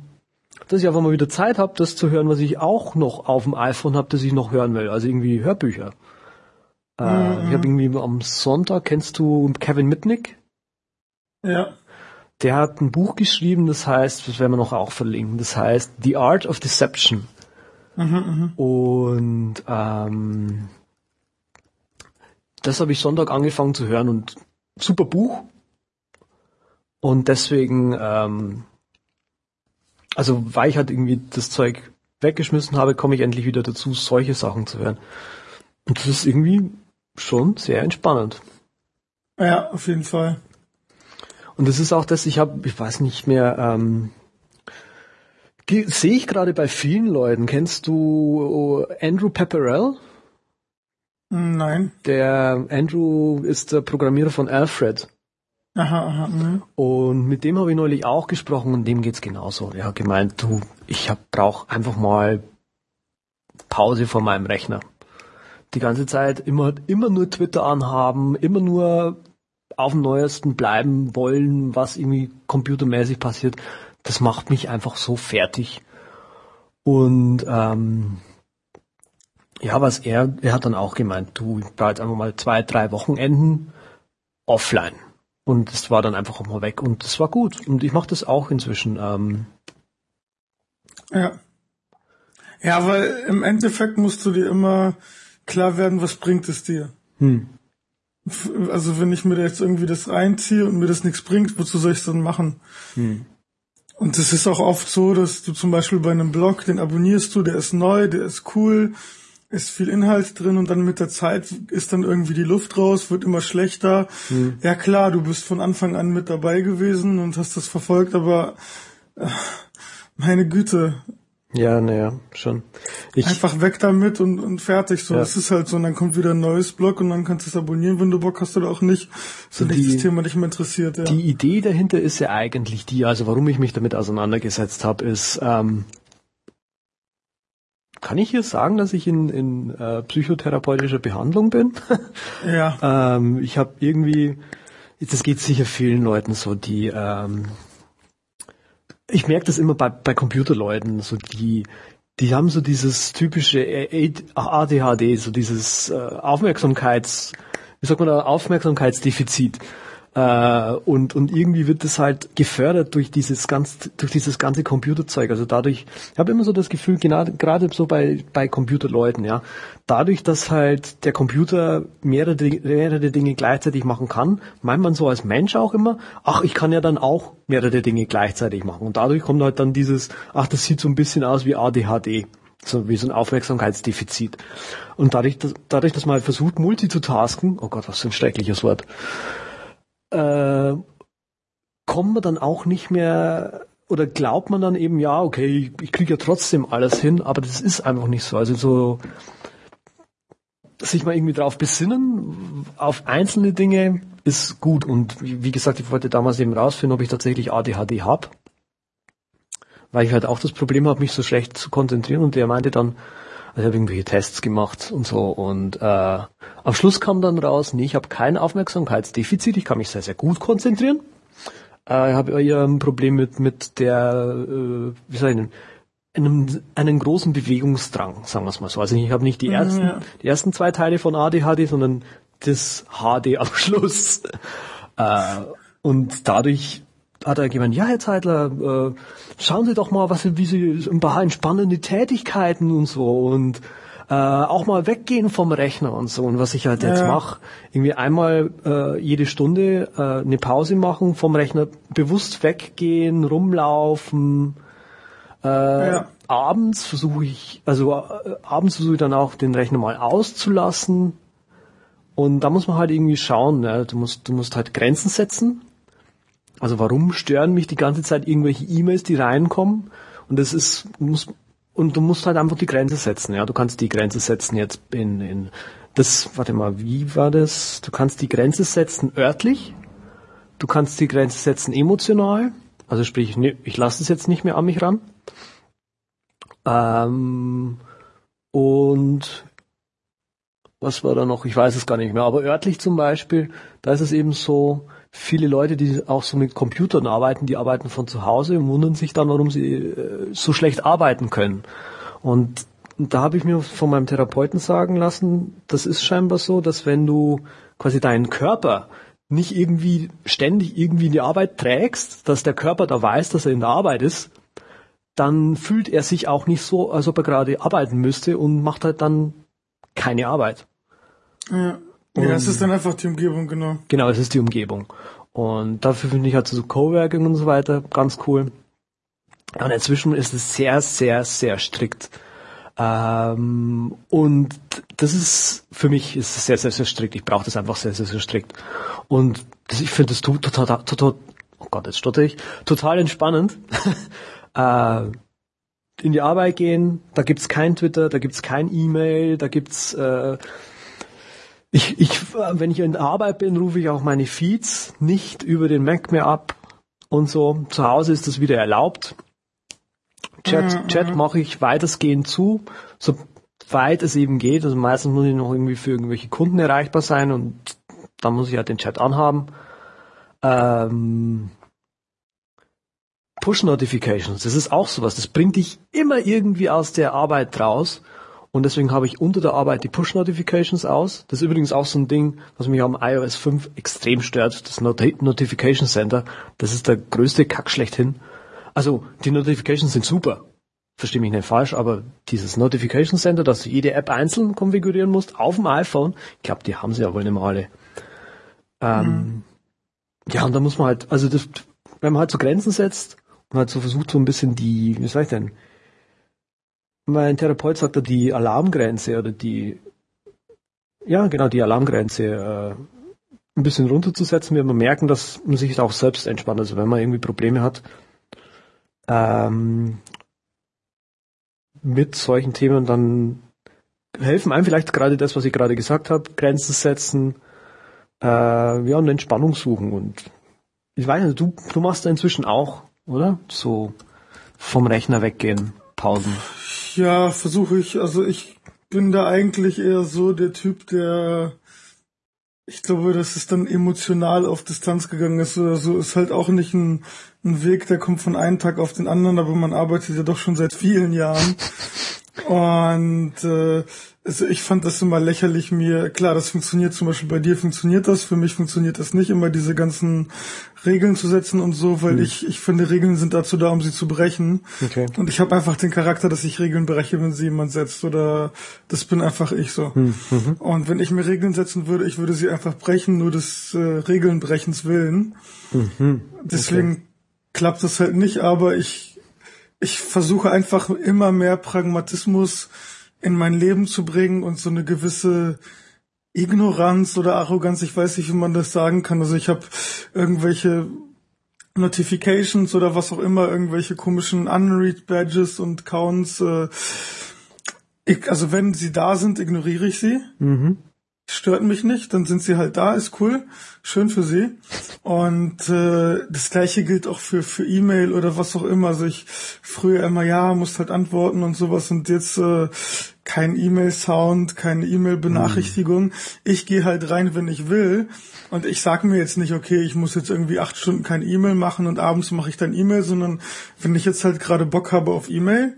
[0.70, 3.44] dass ich einfach mal wieder Zeit habe, das zu hören, was ich auch noch auf
[3.44, 4.90] dem iPhone habe, das ich noch hören will.
[4.90, 5.92] Also irgendwie Hörbücher.
[7.00, 7.48] Äh, mhm.
[7.48, 10.38] Ich habe irgendwie am Sonntag, kennst du Kevin Mitnick?
[11.44, 11.74] Ja.
[12.42, 15.94] Der hat ein Buch geschrieben, das heißt, das werden wir noch auch verlinken, das heißt
[16.04, 17.28] The Art of Deception.
[17.96, 18.64] Mhm, mh.
[18.64, 20.70] Und ähm,
[22.62, 24.36] das habe ich Sonntag angefangen zu hören und
[24.78, 25.44] super Buch.
[27.00, 28.64] Und deswegen, ähm,
[30.16, 34.34] also weil ich halt irgendwie das Zeug weggeschmissen habe, komme ich endlich wieder dazu, solche
[34.34, 34.98] Sachen zu hören.
[35.86, 36.72] Und das ist irgendwie
[37.18, 38.42] schon sehr entspannend.
[39.40, 40.40] Ja, auf jeden Fall.
[41.56, 44.12] Und das ist auch das, ich habe, ich weiß nicht mehr, ähm,
[45.70, 47.46] sehe ich gerade bei vielen Leuten.
[47.46, 49.96] Kennst du Andrew Pepperell?
[51.30, 51.92] Nein.
[52.06, 55.08] Der Andrew ist der Programmierer von Alfred.
[55.76, 56.28] Aha, aha.
[56.28, 56.62] Mh.
[56.76, 59.72] Und mit dem habe ich neulich auch gesprochen und dem geht's genauso.
[59.76, 62.42] Er hat gemeint, du, ich brauche einfach mal
[63.70, 64.80] Pause vor meinem Rechner
[65.74, 69.18] die ganze Zeit immer, immer nur Twitter anhaben, immer nur
[69.76, 73.56] auf dem Neuesten bleiben wollen, was irgendwie computermäßig passiert,
[74.04, 75.82] das macht mich einfach so fertig.
[76.84, 78.22] Und ähm,
[79.62, 83.74] ja, was er, er hat dann auch gemeint, du, ich einfach mal zwei, drei Wochenenden
[84.46, 84.96] offline.
[85.44, 87.68] Und es war dann einfach auch mal weg und das war gut.
[87.68, 88.98] Und ich mache das auch inzwischen.
[89.00, 89.46] Ähm,
[91.12, 91.40] ja.
[92.62, 94.96] Ja, weil im Endeffekt musst du dir immer
[95.48, 96.92] klar werden, was bringt es dir.
[97.18, 97.48] Hm.
[98.70, 101.78] Also wenn ich mir da jetzt irgendwie das reinziehe und mir das nichts bringt, wozu
[101.78, 102.58] soll ich es dann machen?
[102.94, 103.26] Hm.
[103.96, 107.34] Und es ist auch oft so, dass du zum Beispiel bei einem Blog, den abonnierst
[107.34, 108.94] du, der ist neu, der ist cool,
[109.50, 113.10] ist viel Inhalt drin und dann mit der Zeit ist dann irgendwie die Luft raus,
[113.10, 114.08] wird immer schlechter.
[114.28, 114.58] Hm.
[114.62, 118.56] Ja klar, du bist von Anfang an mit dabei gewesen und hast das verfolgt, aber
[119.16, 119.28] äh,
[120.18, 121.02] meine Güte,
[121.54, 122.64] ja, naja, schon.
[123.16, 125.04] Ich, Einfach weg damit und, und fertig.
[125.04, 125.22] So, ja.
[125.22, 125.78] das ist halt so.
[125.78, 128.20] Und dann kommt wieder ein neues Blog und dann kannst du es abonnieren, wenn du
[128.20, 129.10] Bock hast oder auch nicht.
[129.50, 130.98] So wenn dich das Thema nicht mehr interessiert.
[130.98, 131.06] Ja.
[131.06, 135.40] Die Idee dahinter ist ja eigentlich die, also warum ich mich damit auseinandergesetzt habe, ist,
[135.42, 135.86] ähm,
[138.02, 141.74] kann ich hier sagen, dass ich in, in äh, psychotherapeutischer Behandlung bin?
[142.46, 143.16] ja.
[143.16, 144.38] ähm, ich habe irgendwie,
[145.00, 147.46] das geht sicher vielen Leuten so, die ähm,
[149.10, 151.64] ich merke das immer bei, bei Computerleuten, so die,
[152.20, 153.90] die haben so dieses typische
[154.36, 157.34] ADHD, so dieses äh, Aufmerksamkeits,
[157.80, 159.60] wie sagt man da, Aufmerksamkeitsdefizit.
[160.18, 165.30] Äh, und, und irgendwie wird das halt gefördert durch dieses ganz, durch dieses ganze Computerzeug.
[165.30, 169.44] Also dadurch, ich habe immer so das Gefühl, genau, gerade so bei, bei Computerleuten, ja,
[169.86, 175.24] dadurch, dass halt der Computer mehrere, mehrere Dinge gleichzeitig machen kann, meint man so als
[175.24, 178.88] Mensch auch immer, ach, ich kann ja dann auch mehrere Dinge gleichzeitig machen.
[178.88, 182.26] Und dadurch kommt halt dann dieses, ach, das sieht so ein bisschen aus wie ADHD
[182.66, 184.36] so wie so ein Aufmerksamkeitsdefizit.
[184.98, 188.64] Und dadurch, dass, dadurch, dass man halt versucht, multitasken, oh Gott, was für ein schreckliches
[188.64, 188.84] Wort,
[190.12, 190.74] äh,
[191.86, 196.14] kommt man dann auch nicht mehr oder glaubt man dann eben, ja, okay, ich, kriege
[196.14, 198.38] ja trotzdem alles hin, aber das ist einfach nicht so.
[198.38, 199.00] Also so
[200.82, 204.86] sich mal irgendwie drauf besinnen, auf einzelne Dinge ist gut.
[204.86, 208.28] Und wie gesagt, ich wollte damals eben rausfinden, ob ich tatsächlich ADHD habe.
[209.94, 212.72] weil ich halt auch das Problem habe, mich so schlecht zu konzentrieren und der meinte
[212.72, 212.98] dann,
[213.58, 217.74] also ich habe irgendwelche Tests gemacht und so und äh, am Schluss kam dann raus,
[217.74, 221.00] nee, ich habe kein Aufmerksamkeitsdefizit, ich kann mich sehr, sehr gut konzentrieren.
[221.90, 225.52] Äh, ich habe eher ein Problem mit, mit der, äh, wie soll ich denn,
[226.14, 228.80] einem, einen großen Bewegungsdrang, sagen wir es mal so.
[228.80, 230.02] Also ich habe nicht die ersten, ja.
[230.22, 232.04] die ersten zwei Teile von ADHD, sondern
[232.42, 234.22] das HD am Schluss.
[234.98, 235.38] äh,
[235.82, 236.84] und dadurch
[237.26, 238.96] hat er gemeint, ja, Herr Zeitler, äh,
[239.42, 243.62] schauen Sie doch mal, was, wie Sie ein paar entspannende Tätigkeiten und so und
[244.10, 246.24] äh, auch mal weggehen vom Rechner und so.
[246.24, 247.08] Und was ich halt jetzt ja.
[247.08, 247.40] mache,
[247.72, 254.56] irgendwie einmal äh, jede Stunde äh, eine Pause machen vom Rechner, bewusst weggehen, rumlaufen.
[255.44, 256.08] Äh, ja.
[256.28, 261.18] Abends versuche ich, also äh, abends versuche ich dann auch den Rechner mal auszulassen.
[262.16, 263.86] Und da muss man halt irgendwie schauen, ne?
[263.86, 265.62] du musst, du musst halt Grenzen setzen
[266.60, 269.92] also warum stören mich die ganze Zeit irgendwelche E-Mails, die reinkommen?
[270.30, 271.28] Und das ist, muss,
[271.74, 273.46] und du musst halt einfach die Grenze setzen, ja.
[273.46, 275.50] Du kannst die Grenze setzen jetzt in, in,
[275.94, 277.82] das, warte mal, wie war das?
[277.82, 279.74] Du kannst die Grenze setzen örtlich.
[280.60, 282.52] Du kannst die Grenze setzen emotional.
[282.88, 285.02] Also sprich, ich lasse es jetzt nicht mehr an mich ran.
[286.66, 287.78] Ähm,
[288.52, 289.46] und
[290.80, 291.46] was war da noch?
[291.46, 292.24] Ich weiß es gar nicht mehr.
[292.24, 296.54] Aber örtlich zum Beispiel, da ist es eben so, viele Leute, die auch so mit
[296.54, 300.54] Computern arbeiten, die arbeiten von zu Hause und wundern sich dann, warum sie äh, so
[300.54, 301.64] schlecht arbeiten können.
[302.22, 302.66] Und
[302.98, 307.06] da habe ich mir von meinem Therapeuten sagen lassen, das ist scheinbar so, dass wenn
[307.06, 307.42] du
[307.78, 308.90] quasi deinen Körper
[309.30, 313.52] nicht irgendwie ständig irgendwie in die Arbeit trägst, dass der Körper da weiß, dass er
[313.52, 314.32] in der Arbeit ist,
[315.16, 318.86] dann fühlt er sich auch nicht so, als ob er gerade arbeiten müsste und macht
[318.86, 319.34] halt dann
[319.96, 320.68] keine Arbeit.
[321.52, 321.80] Ja.
[322.18, 323.78] Ja, es ist dann einfach die Umgebung, genau.
[323.88, 324.92] Genau, es ist die Umgebung.
[325.34, 328.52] Und dafür finde ich halt so Coworking und so weiter ganz cool.
[329.60, 332.10] Und inzwischen ist es sehr, sehr, sehr strikt.
[332.78, 334.50] Ähm, und
[334.98, 337.16] das ist, für mich ist es sehr, sehr, sehr strikt.
[337.16, 338.54] Ich brauche das einfach sehr, sehr, sehr strikt.
[339.08, 341.16] Und das, ich finde das total, total,
[341.60, 343.58] oh Gott, jetzt stotter ich, total entspannend.
[344.56, 345.02] äh,
[346.04, 350.38] in die Arbeit gehen, da gibt's kein Twitter, da gibt's kein E-Mail, da gibt's äh,
[351.72, 355.68] ich, ich, wenn ich in der Arbeit bin, rufe ich auch meine Feeds nicht über
[355.68, 356.56] den Mac mehr ab
[357.10, 357.66] und so.
[357.70, 359.16] Zu Hause ist das wieder erlaubt.
[360.44, 361.18] Chat, mhm, Chat mhm.
[361.18, 362.64] mache ich weitestgehend zu,
[363.00, 363.18] so
[363.70, 364.64] weit es eben geht.
[364.64, 367.78] Also meistens muss ich noch irgendwie für irgendwelche Kunden erreichbar sein und
[368.22, 369.48] dann muss ich halt den Chat anhaben.
[370.42, 371.52] Ähm,
[373.42, 375.16] Push Notifications, das ist auch sowas.
[375.16, 378.02] Das bringt dich immer irgendwie aus der Arbeit raus.
[378.58, 381.26] Und deswegen habe ich unter der Arbeit die Push-Notifications aus.
[381.28, 384.82] Das ist übrigens auch so ein Ding, was mich am iOS 5 extrem stört, das
[384.82, 386.26] Not Notification Center.
[386.58, 388.16] Das ist der größte Kack schlechthin.
[388.74, 390.46] Also, die Notifications sind super.
[390.96, 395.40] Verstehe mich nicht falsch, aber dieses Notification Center, dass du jede App einzeln konfigurieren musst
[395.40, 397.68] auf dem iPhone, ich glaube, die haben sie ja wohl nicht mehr alle.
[398.82, 399.44] Ähm, mhm.
[400.34, 401.48] Ja, und da muss man halt, also das,
[402.02, 403.18] wenn man halt so Grenzen setzt
[403.50, 405.52] und halt so versucht, so ein bisschen die, wie soll ich denn,
[407.08, 409.80] mein Therapeut sagte, die Alarmgrenze oder die,
[411.06, 412.76] ja, genau, die Alarmgrenze äh,
[413.58, 416.60] ein bisschen runterzusetzen, wenn man merken, dass man sich auch selbst entspannt.
[416.60, 417.82] Also wenn man irgendwie Probleme hat,
[419.08, 420.00] ähm,
[421.82, 423.42] mit solchen Themen, dann
[424.20, 427.36] helfen einem vielleicht gerade das, was ich gerade gesagt habe, Grenzen setzen,
[428.22, 428.28] äh,
[428.90, 429.94] ja, und Entspannung suchen.
[429.94, 430.30] Und
[430.96, 433.40] ich weiß nicht, du, du machst da inzwischen auch, oder?
[433.48, 433.94] So
[434.58, 436.36] vom Rechner weggehen, Pausen.
[436.98, 438.00] Ja, versuche ich.
[438.00, 441.54] Also ich bin da eigentlich eher so der Typ, der
[442.66, 446.50] ich glaube, dass es dann emotional auf Distanz gegangen ist oder so, ist halt auch
[446.50, 447.06] nicht ein,
[447.46, 450.38] ein Weg, der kommt von einem Tag auf den anderen, aber man arbeitet ja doch
[450.38, 451.56] schon seit vielen Jahren.
[452.48, 453.84] Und äh,
[454.28, 458.10] also ich fand das immer lächerlich mir, klar, das funktioniert zum Beispiel bei dir funktioniert
[458.10, 460.28] das, für mich funktioniert das nicht immer, diese ganzen
[460.86, 462.24] Regeln zu setzen und so, weil hm.
[462.24, 464.66] ich, ich finde, Regeln sind dazu da, um sie zu brechen.
[464.84, 465.06] Okay.
[465.16, 468.52] Und ich habe einfach den Charakter, dass ich Regeln breche, wenn sie jemand setzt oder
[468.90, 469.96] das bin einfach ich so.
[469.96, 470.14] Hm.
[470.30, 470.54] Mhm.
[470.60, 473.78] Und wenn ich mir Regeln setzen würde, ich würde sie einfach brechen, nur des äh,
[473.78, 475.36] Regelnbrechens willen.
[475.72, 476.22] Mhm.
[476.44, 477.02] Deswegen okay.
[477.54, 479.22] klappt das halt nicht, aber ich,
[479.80, 482.68] ich versuche einfach immer mehr Pragmatismus
[483.22, 485.60] in mein Leben zu bringen und so eine gewisse
[486.34, 489.20] Ignoranz oder Arroganz, ich weiß nicht, wie man das sagen kann.
[489.20, 489.62] Also ich habe
[490.14, 490.88] irgendwelche
[491.76, 496.42] Notifications oder was auch immer, irgendwelche komischen Unread Badges und Counts.
[496.42, 496.68] Äh,
[498.06, 500.20] ich, also wenn sie da sind, ignoriere ich sie.
[500.40, 500.78] Mhm.
[501.30, 503.44] Stört mich nicht, dann sind sie halt da, ist cool,
[503.84, 504.58] schön für sie.
[505.04, 508.88] Und äh, das gleiche gilt auch für für E-Mail oder was auch immer.
[508.88, 509.26] Also ich
[509.62, 512.70] früher immer ja, musst halt antworten und sowas und jetzt äh,
[513.26, 516.06] kein E-Mail-Sound, keine E-Mail-Benachrichtigung.
[516.06, 516.12] Mhm.
[516.46, 518.08] Ich gehe halt rein, wenn ich will.
[518.50, 521.56] Und ich sage mir jetzt nicht, okay, ich muss jetzt irgendwie acht Stunden kein E-Mail
[521.56, 523.42] machen und abends mache ich dann E-Mail, sondern
[523.82, 525.76] wenn ich jetzt halt gerade Bock habe auf E-Mail,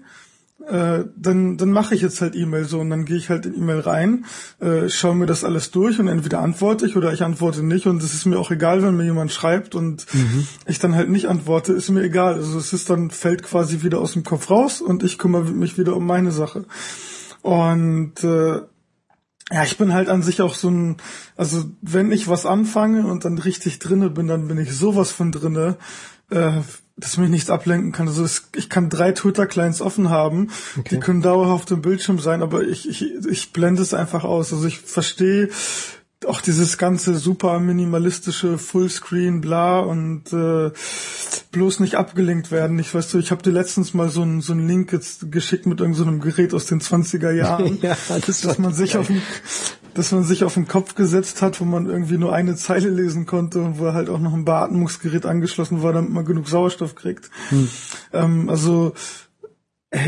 [0.68, 3.56] äh, dann, dann mache ich jetzt halt E-Mail so und dann gehe ich halt in
[3.56, 4.26] E-Mail rein,
[4.60, 8.04] äh, schaue mir das alles durch und entweder antworte ich oder ich antworte nicht und
[8.04, 10.48] es ist mir auch egal, wenn mir jemand schreibt und mhm.
[10.66, 12.36] ich dann halt nicht antworte, ist mir egal.
[12.36, 15.78] Also es ist dann, fällt quasi wieder aus dem Kopf raus und ich kümmere mich
[15.78, 16.66] wieder um meine Sache.
[17.42, 18.62] Und äh,
[19.52, 20.98] ja, ich bin halt an sich auch so ein,
[21.36, 25.32] also wenn ich was anfange und dann richtig drinne bin, dann bin ich sowas von
[25.32, 25.78] drinne,
[26.30, 26.62] äh,
[27.00, 28.08] dass mich nichts ablenken kann.
[28.08, 30.96] Also es, ich kann drei Twitter-Clients offen haben, okay.
[30.96, 34.54] die können dauerhaft im Bildschirm sein, aber ich, ich, ich blende es einfach aus.
[34.54, 35.50] Also ich verstehe
[36.28, 40.72] auch dieses ganze super minimalistische Fullscreen, bla und äh,
[41.52, 42.78] bloß nicht abgelenkt werden.
[42.78, 45.66] Ich weiß du, ich habe dir letztens mal so einen so einen Link jetzt geschickt
[45.66, 47.96] mit irgendeinem so Gerät aus den 20er Jahren, ja,
[48.26, 49.02] das dass man sich geil.
[49.02, 49.22] auf den,
[49.94, 53.26] dass man sich auf den Kopf gesetzt hat, wo man irgendwie nur eine Zeile lesen
[53.26, 57.30] konnte und wo halt auch noch ein Beatmungsgerät angeschlossen war, damit man genug Sauerstoff kriegt.
[57.50, 57.70] Hm.
[58.14, 58.94] Ähm, also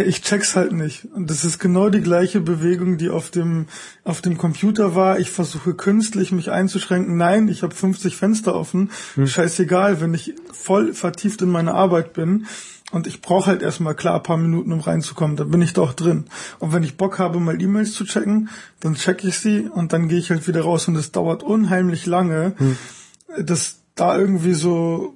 [0.05, 1.05] ich check's halt nicht.
[1.05, 3.65] Und das ist genau die gleiche Bewegung, die auf dem,
[4.03, 5.17] auf dem Computer war.
[5.19, 7.17] Ich versuche künstlich mich einzuschränken.
[7.17, 8.91] Nein, ich habe 50 Fenster offen.
[9.15, 9.25] Hm.
[9.25, 12.45] Scheißegal, wenn ich voll vertieft in meine Arbeit bin
[12.91, 15.93] und ich brauche halt erstmal klar ein paar Minuten, um reinzukommen, dann bin ich doch
[15.93, 16.25] drin.
[16.59, 20.07] Und wenn ich Bock habe, mal E-Mails zu checken, dann check ich sie und dann
[20.07, 22.77] gehe ich halt wieder raus und es dauert unheimlich lange, hm.
[23.45, 25.15] dass da irgendwie so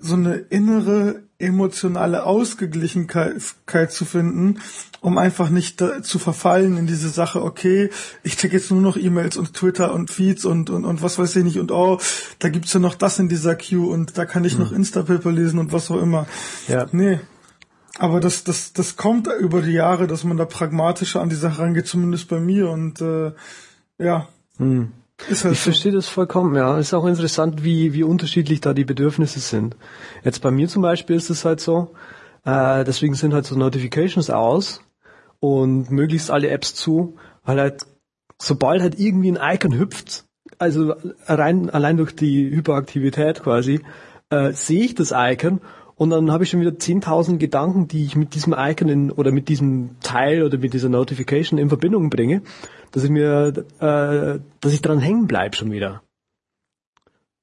[0.00, 4.60] so eine innere emotionale Ausgeglichenkeit zu finden,
[5.00, 7.90] um einfach nicht zu verfallen in diese Sache, okay,
[8.22, 11.36] ich check jetzt nur noch E-Mails und Twitter und Feeds und, und, und was weiß
[11.36, 11.98] ich nicht und oh,
[12.38, 14.60] da gibt's ja noch das in dieser Queue und da kann ich hm.
[14.60, 16.26] noch Instapaper lesen und was auch immer.
[16.68, 16.86] Ja.
[16.92, 17.20] Nee.
[17.98, 21.62] Aber das, das, das kommt über die Jahre, dass man da pragmatischer an die Sache
[21.62, 23.32] rangeht, zumindest bei mir und äh,
[23.98, 24.28] ja.
[24.56, 24.92] Hm.
[25.20, 25.54] Halt ich so.
[25.54, 26.78] verstehe das vollkommen, ja.
[26.78, 29.76] Ist auch interessant, wie, wie unterschiedlich da die Bedürfnisse sind.
[30.24, 31.92] Jetzt bei mir zum Beispiel ist es halt so,
[32.44, 34.82] äh, deswegen sind halt so Notifications aus
[35.40, 37.86] und möglichst alle Apps zu, weil halt,
[38.38, 40.24] sobald halt irgendwie ein Icon hüpft,
[40.58, 40.94] also
[41.26, 43.80] rein, allein durch die Hyperaktivität quasi,
[44.30, 45.60] äh, sehe ich das Icon
[46.00, 49.32] und dann habe ich schon wieder 10.000 Gedanken, die ich mit diesem Icon in, oder
[49.32, 52.42] mit diesem Teil oder mit dieser Notification in Verbindung bringe
[52.90, 56.02] dass ich mir, äh, dass ich dran hängen bleib schon wieder.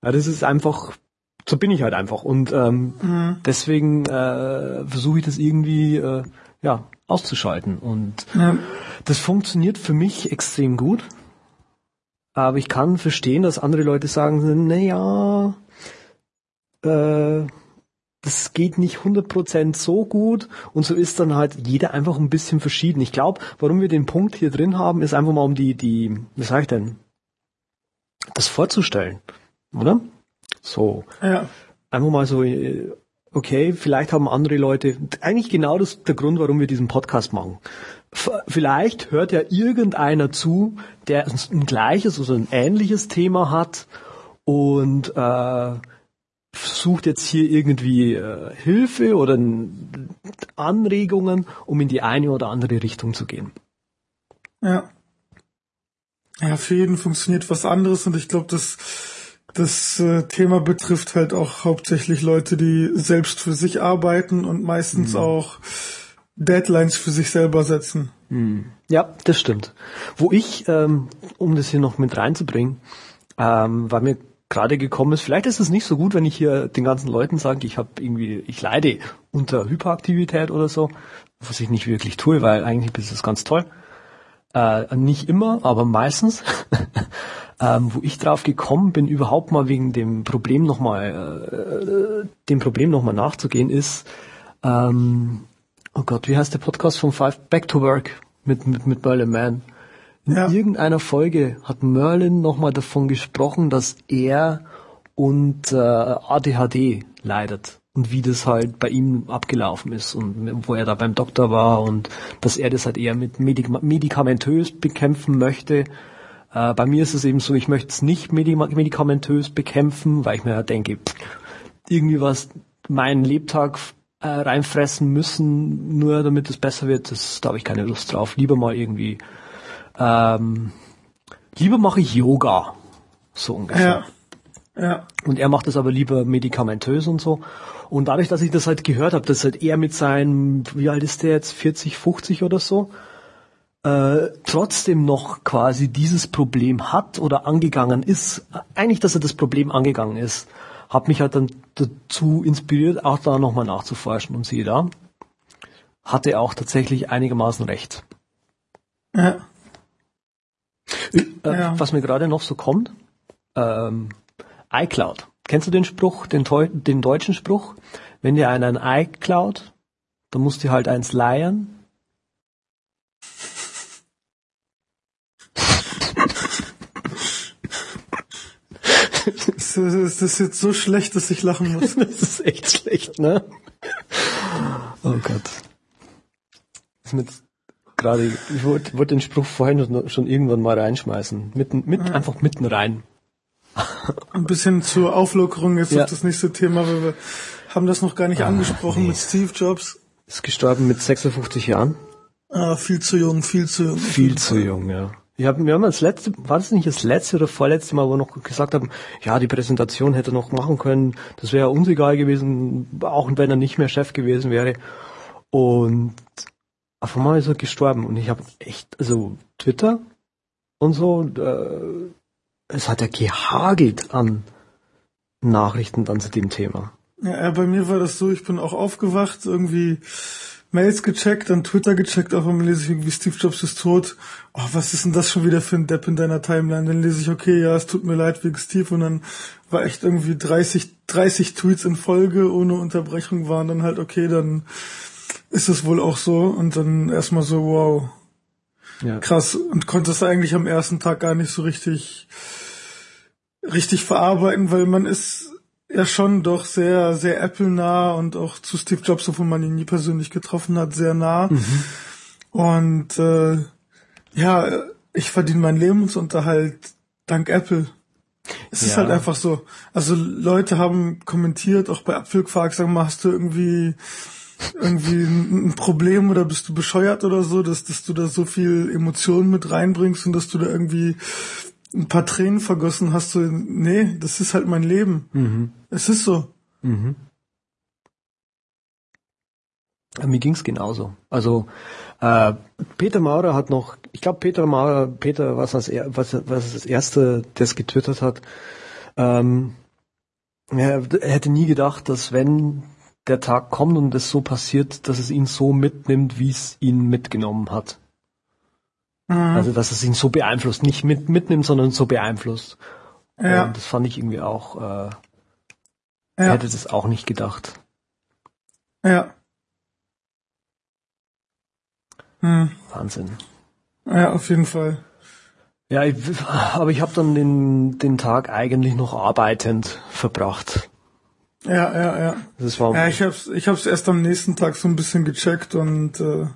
[0.03, 0.93] Ja, das ist einfach,
[1.47, 2.23] so bin ich halt einfach.
[2.23, 3.37] Und ähm, mhm.
[3.45, 6.23] deswegen äh, versuche ich das irgendwie äh,
[6.61, 7.77] ja, auszuschalten.
[7.77, 8.57] Und ja.
[9.05, 11.03] das funktioniert für mich extrem gut.
[12.33, 15.55] Aber ich kann verstehen, dass andere Leute sagen, naja,
[16.83, 17.47] äh,
[18.27, 22.59] das geht nicht 100% so gut und so ist dann halt jeder einfach ein bisschen
[22.59, 22.99] verschieden.
[22.99, 26.19] Ich glaube, warum wir den Punkt hier drin haben, ist einfach mal um die, die,
[26.35, 26.97] wie sag ich denn,
[28.33, 29.19] das vorzustellen,
[29.73, 30.01] oder?
[30.61, 31.05] So.
[31.21, 31.47] Ja.
[31.89, 32.43] Einfach mal so,
[33.31, 37.59] okay, vielleicht haben andere Leute, eigentlich genau das der Grund, warum wir diesen Podcast machen.
[38.11, 40.75] Vielleicht hört ja irgendeiner zu,
[41.07, 43.87] der ein gleiches oder ein ähnliches Thema hat
[44.43, 45.73] und äh,
[46.55, 49.37] sucht jetzt hier irgendwie äh, Hilfe oder
[50.55, 53.51] Anregungen, um in die eine oder andere Richtung zu gehen.
[54.61, 54.89] Ja.
[56.39, 58.77] Ja, für jeden funktioniert was anderes und ich glaube, das,
[59.53, 65.13] das äh, Thema betrifft halt auch hauptsächlich Leute, die selbst für sich arbeiten und meistens
[65.13, 65.19] mhm.
[65.19, 65.59] auch
[66.35, 68.11] Deadlines für sich selber setzen.
[68.29, 68.65] Mhm.
[68.87, 69.73] Ja, das stimmt.
[70.15, 72.79] Wo ich, ähm, um das hier noch mit reinzubringen,
[73.39, 74.17] ähm, war mir
[74.49, 75.21] gerade gekommen ist.
[75.21, 77.89] Vielleicht ist es nicht so gut, wenn ich hier den ganzen Leuten sage, ich habe
[77.99, 78.99] irgendwie, ich leide
[79.31, 80.89] unter Hyperaktivität oder so,
[81.39, 83.65] was ich nicht wirklich tue, weil eigentlich ist es ganz toll.
[84.53, 86.43] Äh, nicht immer, aber meistens.
[87.59, 92.89] ähm, wo ich drauf gekommen bin, überhaupt mal wegen dem Problem nochmal, äh, dem Problem
[92.89, 94.07] nochmal nachzugehen, ist,
[94.63, 95.43] ähm,
[95.93, 98.11] oh Gott, wie heißt der Podcast von Five Back to Work
[98.45, 99.61] mit, mit, mit Merlin Mann?
[100.27, 100.49] In ja.
[100.49, 104.65] irgendeiner Folge hat Merlin nochmal davon gesprochen, dass er
[105.15, 110.83] und äh, ADHD leidet und wie das halt bei ihm abgelaufen ist und wo er
[110.83, 112.09] da beim Doktor war und
[112.41, 115.85] dass er das halt eher mit Medik medikamentös bekämpfen möchte.
[116.53, 120.43] Äh, bei mir ist es eben so, ich möchte es nicht medikamentös bekämpfen, weil ich
[120.43, 121.15] mir halt denke, pff,
[121.87, 122.49] irgendwie was
[122.89, 123.79] meinen Lebtag
[124.19, 128.35] äh, reinfressen müssen, nur damit es besser wird, das da habe ich keine Lust drauf.
[128.35, 129.17] Lieber mal irgendwie
[129.97, 130.71] ähm,
[131.57, 132.73] lieber mache ich Yoga.
[133.33, 134.05] So ungefähr.
[134.75, 134.81] Ja.
[134.81, 135.07] ja.
[135.25, 137.39] Und er macht es aber lieber medikamentös und so.
[137.89, 141.03] Und dadurch, dass ich das halt gehört habe, dass halt er mit seinem, wie alt
[141.03, 142.89] ist der jetzt, 40, 50 oder so,
[143.83, 148.45] äh, trotzdem noch quasi dieses Problem hat oder angegangen ist,
[148.75, 150.47] eigentlich, dass er das Problem angegangen ist,
[150.89, 154.89] hat mich halt dann dazu inspiriert, auch da nochmal nachzuforschen und siehe da,
[156.03, 158.03] hatte er auch tatsächlich einigermaßen recht.
[159.15, 159.37] Ja.
[161.13, 161.79] Äh, ja.
[161.79, 162.91] Was mir gerade noch so kommt,
[163.55, 164.09] ähm,
[164.71, 165.27] iCloud.
[165.47, 167.75] Kennst du den Spruch, den, den deutschen Spruch?
[168.21, 169.73] Wenn dir einer ein iCloud,
[170.31, 171.77] dann musst du halt eins leihen.
[179.75, 181.95] das ist jetzt so schlecht, dass ich lachen muss.
[181.97, 183.45] das ist echt schlecht, ne?
[185.03, 185.43] Oh Gott.
[187.03, 187.29] Das ist mit
[188.07, 191.51] gerade, ich wollte wollt den Spruch vorhin schon irgendwann mal reinschmeißen.
[191.55, 192.13] Mitten, mit, ja.
[192.13, 193.03] einfach mitten rein.
[194.31, 196.03] Ein bisschen zur Auflockerung jetzt ja.
[196.03, 197.13] auf das nächste Thema, weil wir
[197.75, 199.09] haben das noch gar nicht ah, angesprochen nee.
[199.09, 199.99] mit Steve Jobs.
[200.25, 201.95] Ist gestorben mit 56 Jahren.
[202.49, 203.97] Ah, viel zu jung, viel zu jung.
[203.97, 205.11] Viel zu jung, ja.
[205.35, 208.11] Ich hab, wir haben das letzte, war das nicht das letzte oder vorletzte Mal, wo
[208.11, 208.89] wir noch gesagt haben,
[209.21, 213.49] ja, die Präsentation hätte er noch machen können, das wäre uns egal gewesen, auch wenn
[213.49, 214.73] er nicht mehr Chef gewesen wäre.
[215.51, 216.15] Und
[216.99, 219.99] auf einmal ist er gestorben und ich habe echt, also Twitter
[220.79, 222.11] und so, äh,
[222.67, 224.43] es hat ja gehagelt an
[225.41, 226.91] Nachrichten dann zu dem Thema.
[227.21, 229.99] Ja, bei mir war das so, ich bin auch aufgewacht, irgendwie
[230.71, 234.17] Mails gecheckt, dann Twitter gecheckt, auf einmal lese ich irgendwie Steve Jobs ist tot.
[234.53, 236.85] Oh, was ist denn das schon wieder für ein Depp in deiner Timeline?
[236.85, 239.23] Dann lese ich, okay, ja, es tut mir leid wegen Steve und dann
[239.69, 244.63] war echt irgendwie 30, 30 Tweets in Folge ohne Unterbrechung waren dann halt, okay, dann
[245.57, 248.09] ist es wohl auch so und dann erstmal so, wow.
[249.01, 249.17] Ja.
[249.17, 249.55] Krass.
[249.55, 252.27] Und konnte es eigentlich am ersten Tag gar nicht so richtig,
[253.63, 255.49] richtig verarbeiten, weil man ist
[255.89, 259.85] ja schon doch sehr, sehr Apple-nah und auch zu Steve Jobs, obwohl man ihn nie
[259.85, 261.47] persönlich getroffen hat, sehr nah.
[261.47, 261.83] Mhm.
[262.51, 263.57] Und äh,
[264.33, 264.67] ja,
[265.13, 266.91] ich verdiene meinen Lebensunterhalt
[267.25, 267.87] dank Apple.
[268.69, 268.87] Es ja.
[268.87, 269.65] ist halt einfach so.
[269.91, 273.95] Also Leute haben kommentiert, auch bei Apfelquark, sagen mal, hast du irgendwie
[274.73, 278.91] irgendwie ein, Problem oder bist du bescheuert oder so, dass, dass du da so viel
[278.93, 281.15] Emotionen mit reinbringst und dass du da irgendwie
[281.93, 285.29] ein paar Tränen vergossen hast, so, nee, das ist halt mein Leben.
[285.33, 285.71] Mhm.
[285.89, 286.53] Es ist so.
[286.81, 287.15] Mhm.
[290.25, 291.13] Mir ging's genauso.
[291.29, 291.67] Also
[292.21, 292.53] äh,
[292.97, 297.43] Peter Maurer hat noch, ich glaube Peter Maurer, Peter, was das, was, was das erste,
[297.53, 298.41] das getwittert hat,
[299.15, 299.75] ähm,
[300.69, 302.83] er, er hätte nie gedacht, dass wenn
[303.27, 307.09] der Tag kommt und es so passiert, dass es ihn so mitnimmt, wie es ihn
[307.09, 307.99] mitgenommen hat.
[309.27, 309.37] Mhm.
[309.37, 312.77] Also dass es ihn so beeinflusst, nicht mit, mitnimmt, sondern so beeinflusst.
[313.39, 313.65] Ja.
[313.65, 315.09] Und das fand ich irgendwie auch, äh,
[316.39, 316.51] ja.
[316.51, 317.79] hätte das auch nicht gedacht.
[319.05, 319.33] Ja.
[322.39, 322.71] Hm.
[322.91, 323.37] Wahnsinn.
[324.05, 325.03] Ja, auf jeden Fall.
[325.89, 326.15] Ja, ich,
[326.47, 330.89] aber ich habe dann den, den Tag eigentlich noch arbeitend verbracht.
[331.67, 332.35] Ja, ja, ja.
[332.59, 335.75] Das war ja, ich hab's, ich hab's erst am nächsten Tag so ein bisschen gecheckt
[335.75, 336.47] und äh,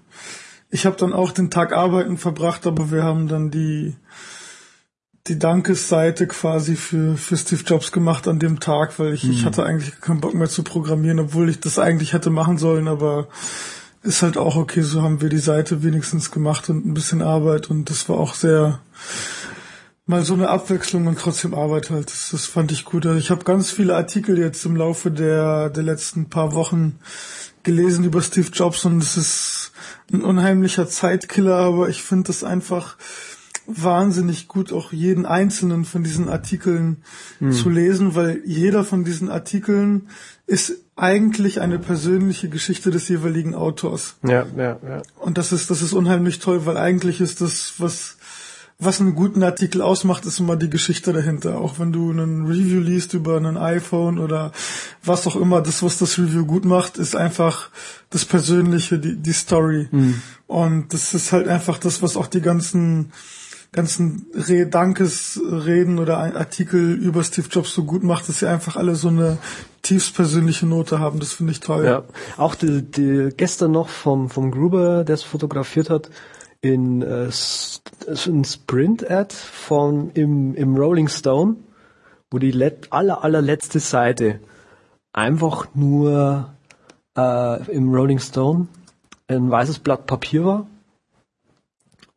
[0.70, 3.96] ich habe dann auch den Tag arbeiten verbracht, aber wir haben dann die
[5.28, 9.32] die Dankesseite quasi für für Steve Jobs gemacht an dem Tag, weil ich, mhm.
[9.32, 12.88] ich hatte eigentlich keinen Bock mehr zu programmieren, obwohl ich das eigentlich hätte machen sollen,
[12.88, 13.28] aber
[14.04, 17.70] ist halt auch okay, so haben wir die Seite wenigstens gemacht und ein bisschen Arbeit
[17.70, 18.80] und das war auch sehr
[20.12, 22.08] mal so eine Abwechslung und trotzdem Arbeit halt.
[22.08, 23.06] Das, das fand ich gut.
[23.06, 27.00] Also ich habe ganz viele Artikel jetzt im Laufe der, der letzten paar Wochen
[27.64, 29.72] gelesen über Steve Jobs und es ist
[30.12, 32.98] ein unheimlicher Zeitkiller, aber ich finde es einfach
[33.68, 37.04] wahnsinnig gut, auch jeden einzelnen von diesen Artikeln
[37.40, 37.54] mhm.
[37.54, 40.10] zu lesen, weil jeder von diesen Artikeln
[40.46, 44.16] ist eigentlich eine persönliche Geschichte des jeweiligen Autors.
[44.24, 45.02] Ja, ja, ja.
[45.20, 48.18] Und das ist, das ist unheimlich toll, weil eigentlich ist das, was
[48.84, 51.60] was einen guten Artikel ausmacht, ist immer die Geschichte dahinter.
[51.60, 54.52] Auch wenn du einen Review liest über ein iPhone oder
[55.04, 57.70] was auch immer, das, was das Review gut macht, ist einfach
[58.10, 59.88] das Persönliche, die, die Story.
[59.92, 60.22] Mhm.
[60.48, 63.12] Und das ist halt einfach das, was auch die ganzen
[63.74, 68.96] ganzen Re Dankesreden oder Artikel über Steve Jobs so gut macht, dass sie einfach alle
[68.96, 69.38] so eine
[69.82, 71.20] tiefst persönliche Note haben.
[71.20, 71.86] Das finde ich toll.
[71.86, 72.04] Ja,
[72.36, 76.10] auch die, die gestern noch vom, vom Gruber, der es fotografiert hat,
[76.62, 77.30] in äh,
[78.08, 81.58] ein Sprint-Ad von im, im Rolling Stone,
[82.30, 84.40] wo die let, aller, allerletzte Seite
[85.12, 86.54] einfach nur
[87.18, 88.68] äh, im Rolling Stone
[89.28, 90.68] ein weißes Blatt Papier war,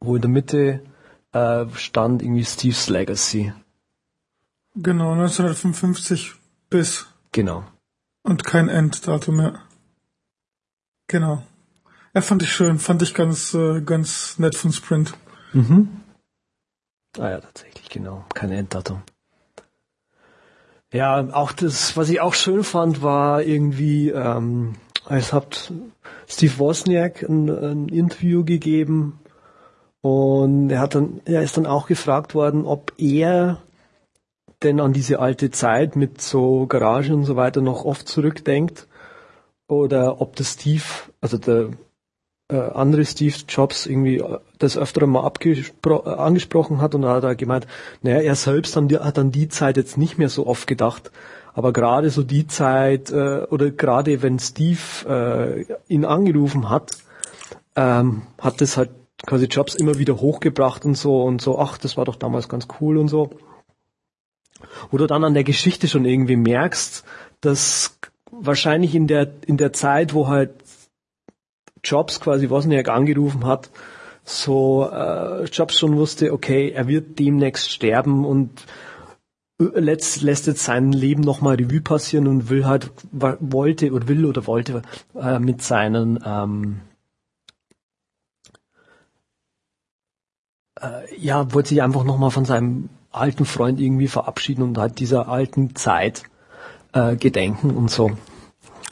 [0.01, 0.83] wo in der Mitte
[1.33, 3.53] äh, stand irgendwie Steve's Legacy.
[4.77, 6.35] Genau, 1955
[6.69, 7.07] bis.
[7.33, 7.65] Genau.
[8.23, 9.61] Und kein Enddatum mehr.
[11.07, 11.43] Genau.
[12.15, 15.15] Ja, fand ich schön, fand ich ganz, äh, ganz nett von Sprint.
[15.53, 15.89] Mhm.
[17.19, 18.25] Ah ja, tatsächlich, genau.
[18.35, 19.03] Kein Enddatum.
[20.93, 24.77] Ja, auch das, was ich auch schön fand, war irgendwie, ähm,
[25.09, 25.73] es hat
[26.29, 29.19] Steve Wozniak ein, ein Interview gegeben
[30.01, 33.61] und er hat dann, er ist dann auch gefragt worden, ob er
[34.63, 38.87] denn an diese alte Zeit mit so Garage und so weiter noch oft zurückdenkt
[39.67, 40.85] oder ob der Steve,
[41.21, 41.71] also der
[42.49, 47.25] äh, andere Steve Jobs irgendwie äh, das öfter mal äh, angesprochen hat und da hat
[47.25, 47.67] er gemeint,
[48.03, 51.11] naja, er selbst an die, hat an die Zeit jetzt nicht mehr so oft gedacht,
[51.55, 54.79] aber gerade so die Zeit äh, oder gerade wenn Steve
[55.09, 56.99] äh, ihn angerufen hat,
[57.77, 58.91] ähm, hat das halt
[59.25, 62.69] quasi Jobs immer wieder hochgebracht und so und so, ach, das war doch damals ganz
[62.81, 63.31] cool und so.
[64.91, 67.05] Wo du dann an der Geschichte schon irgendwie merkst,
[67.41, 67.99] dass
[68.31, 70.64] wahrscheinlich in der in der Zeit, wo halt
[71.85, 73.71] Jobs quasi Wozniak angerufen hat,
[74.25, 78.65] so äh, Jobs schon wusste, okay, er wird demnächst sterben und
[79.59, 84.47] lässt, lässt jetzt sein Leben nochmal Revue passieren und will halt, wollte oder will oder
[84.47, 84.83] wollte
[85.15, 86.81] äh, mit seinen ähm,
[90.81, 95.29] äh, ja, wollte sich einfach nochmal von seinem alten Freund irgendwie verabschieden und halt dieser
[95.29, 96.25] alten Zeit
[96.93, 98.11] äh, gedenken und so.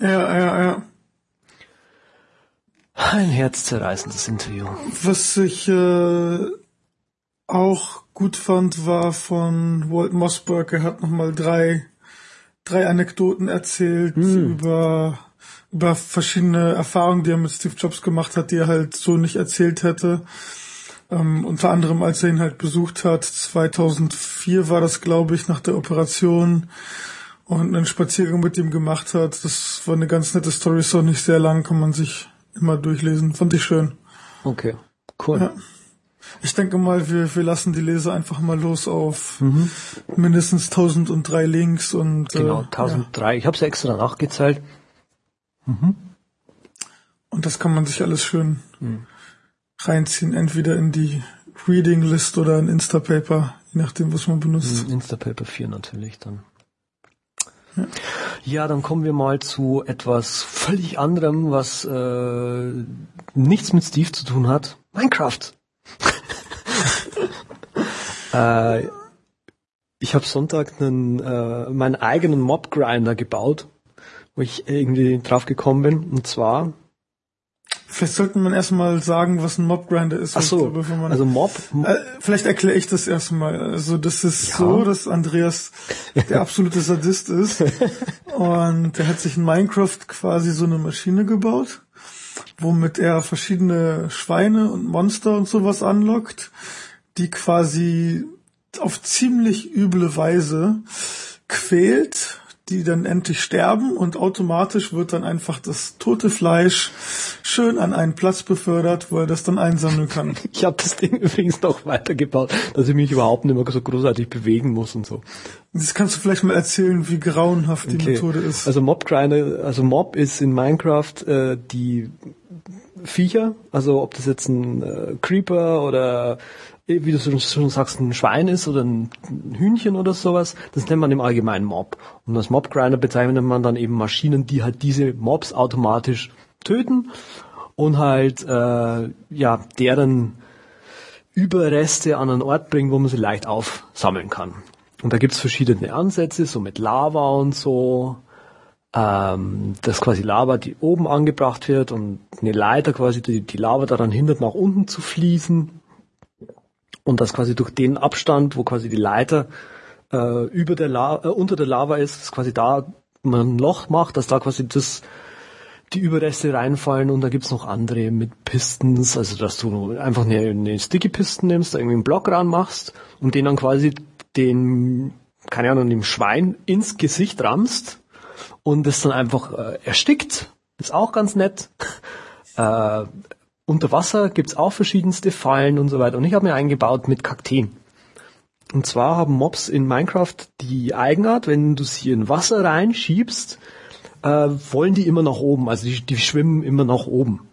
[0.01, 0.83] Ja, ja, ja.
[2.95, 4.67] Ein herzzerreißendes Interview.
[5.03, 6.39] Was ich äh,
[7.47, 10.73] auch gut fand, war von Walt Mossberg.
[10.73, 11.87] Er hat nochmal drei,
[12.65, 14.53] drei Anekdoten erzählt hm.
[14.53, 15.19] über,
[15.73, 19.37] über verschiedene Erfahrungen, die er mit Steve Jobs gemacht hat, die er halt so nicht
[19.37, 20.23] erzählt hätte.
[21.11, 25.61] Ähm, unter anderem, als er ihn halt besucht hat, 2004 war das, glaube ich, nach
[25.61, 26.69] der Operation
[27.45, 29.45] und einen Spaziergang mit ihm gemacht hat.
[29.45, 32.77] Das war eine ganz nette Story, ist auch nicht sehr lang, kann man sich immer
[32.77, 33.35] durchlesen.
[33.35, 33.93] Fand ich schön.
[34.45, 34.77] Okay,
[35.27, 35.41] cool.
[35.41, 35.53] Ja.
[36.41, 39.71] Ich denke mal, wir, wir lassen die Leser einfach mal los auf mhm.
[40.17, 43.23] mindestens 1003 Links und genau 1003.
[43.23, 43.39] Äh, ja.
[43.39, 44.63] Ich habe es extra nachgezählt.
[45.67, 45.97] Mhm.
[47.29, 49.07] Und das kann man sich alles schön mhm.
[49.81, 51.23] reinziehen, entweder in die
[51.67, 54.87] Reading List oder in Instapaper, je nachdem, was man benutzt.
[54.87, 56.41] Mhm, Instapaper 4 natürlich dann.
[58.45, 58.69] Ja.
[58.69, 62.73] dann kommen wir mal zu etwas völlig anderem, was äh,
[63.35, 64.79] nichts mit Steve zu tun hat.
[64.93, 65.39] Minecraft.
[68.35, 68.87] äh,
[69.99, 73.69] ich habe Sonntag einen, äh, meinen eigenen Mob-Grinder gebaut,
[74.35, 76.11] wo ich irgendwie drauf gekommen bin.
[76.11, 76.73] Und zwar
[77.93, 80.35] Vielleicht sollte man erstmal sagen, was ein Mob-Grinder ist.
[80.35, 81.53] Ach so, bevor man, also Mob.
[81.85, 83.61] Äh, vielleicht erkläre ich das erstmal.
[83.61, 84.57] Also das ist ja.
[84.57, 85.73] so, dass Andreas
[86.31, 87.63] der absolute Sadist ist
[88.35, 91.83] und er hat sich in Minecraft quasi so eine Maschine gebaut,
[92.59, 96.51] womit er verschiedene Schweine und Monster und sowas anlockt,
[97.19, 98.25] die quasi
[98.81, 100.77] auf ziemlich üble Weise
[101.47, 102.41] quält
[102.73, 106.91] die dann endlich sterben und automatisch wird dann einfach das tote Fleisch
[107.43, 110.35] schön an einen Platz befördert, wo er das dann einsammeln kann.
[110.53, 114.29] Ich habe das Ding übrigens noch weitergebaut, dass ich mich überhaupt nicht mehr so großartig
[114.29, 115.23] bewegen muss und so.
[115.73, 118.11] Das kannst du vielleicht mal erzählen, wie grauenhaft die okay.
[118.13, 118.67] Methode ist.
[118.67, 122.11] Also Mob Grinder, also Mob ist in Minecraft äh, die
[123.05, 126.39] Viecher, also ob das jetzt ein äh, Creeper oder
[126.87, 129.11] wie du schon sagst, ein Schwein ist oder ein
[129.57, 131.97] Hühnchen oder sowas, das nennt man im Allgemeinen Mob.
[132.27, 136.31] Und als Mob-Grinder bezeichnet man dann eben Maschinen, die halt diese Mobs automatisch
[136.65, 137.11] töten
[137.77, 140.35] und halt äh, ja deren
[141.35, 144.55] Überreste an einen Ort bringen, wo man sie leicht aufsammeln kann.
[145.03, 148.17] Und da gibt's verschiedene Ansätze, so mit Lava und so,
[148.95, 153.87] ähm, dass quasi Lava, die oben angebracht wird und eine Leiter quasi die, die Lava
[153.87, 155.71] daran hindert, nach unten zu fließen
[157.05, 159.49] und das quasi durch den Abstand, wo quasi die Leiter
[160.13, 162.93] äh, über der La äh, unter der Lava ist, dass quasi da
[163.23, 165.03] man ein Loch macht, dass da quasi das
[165.93, 170.39] die Überreste reinfallen und da gibt's noch andere mit Pistons, also dass du einfach eine,
[170.39, 173.95] eine Sticky Piston nimmst, da irgendwie einen Block ranmachst und den dann quasi
[174.37, 175.13] den,
[175.51, 178.01] keine Ahnung, dem Schwein ins Gesicht rammst
[178.63, 180.53] und es dann einfach äh, erstickt.
[180.79, 181.69] Ist auch ganz nett.
[182.57, 183.05] Äh,
[183.67, 186.19] unter Wasser gibt's auch verschiedenste Fallen und so weiter.
[186.19, 187.77] Und ich habe mir eingebaut mit Kakteen.
[188.73, 193.59] Und zwar haben Mobs in Minecraft die Eigenart, wenn du sie in Wasser reinschiebst,
[194.23, 194.29] äh,
[194.71, 195.69] wollen die immer nach oben.
[195.69, 197.49] Also die, die schwimmen immer nach oben.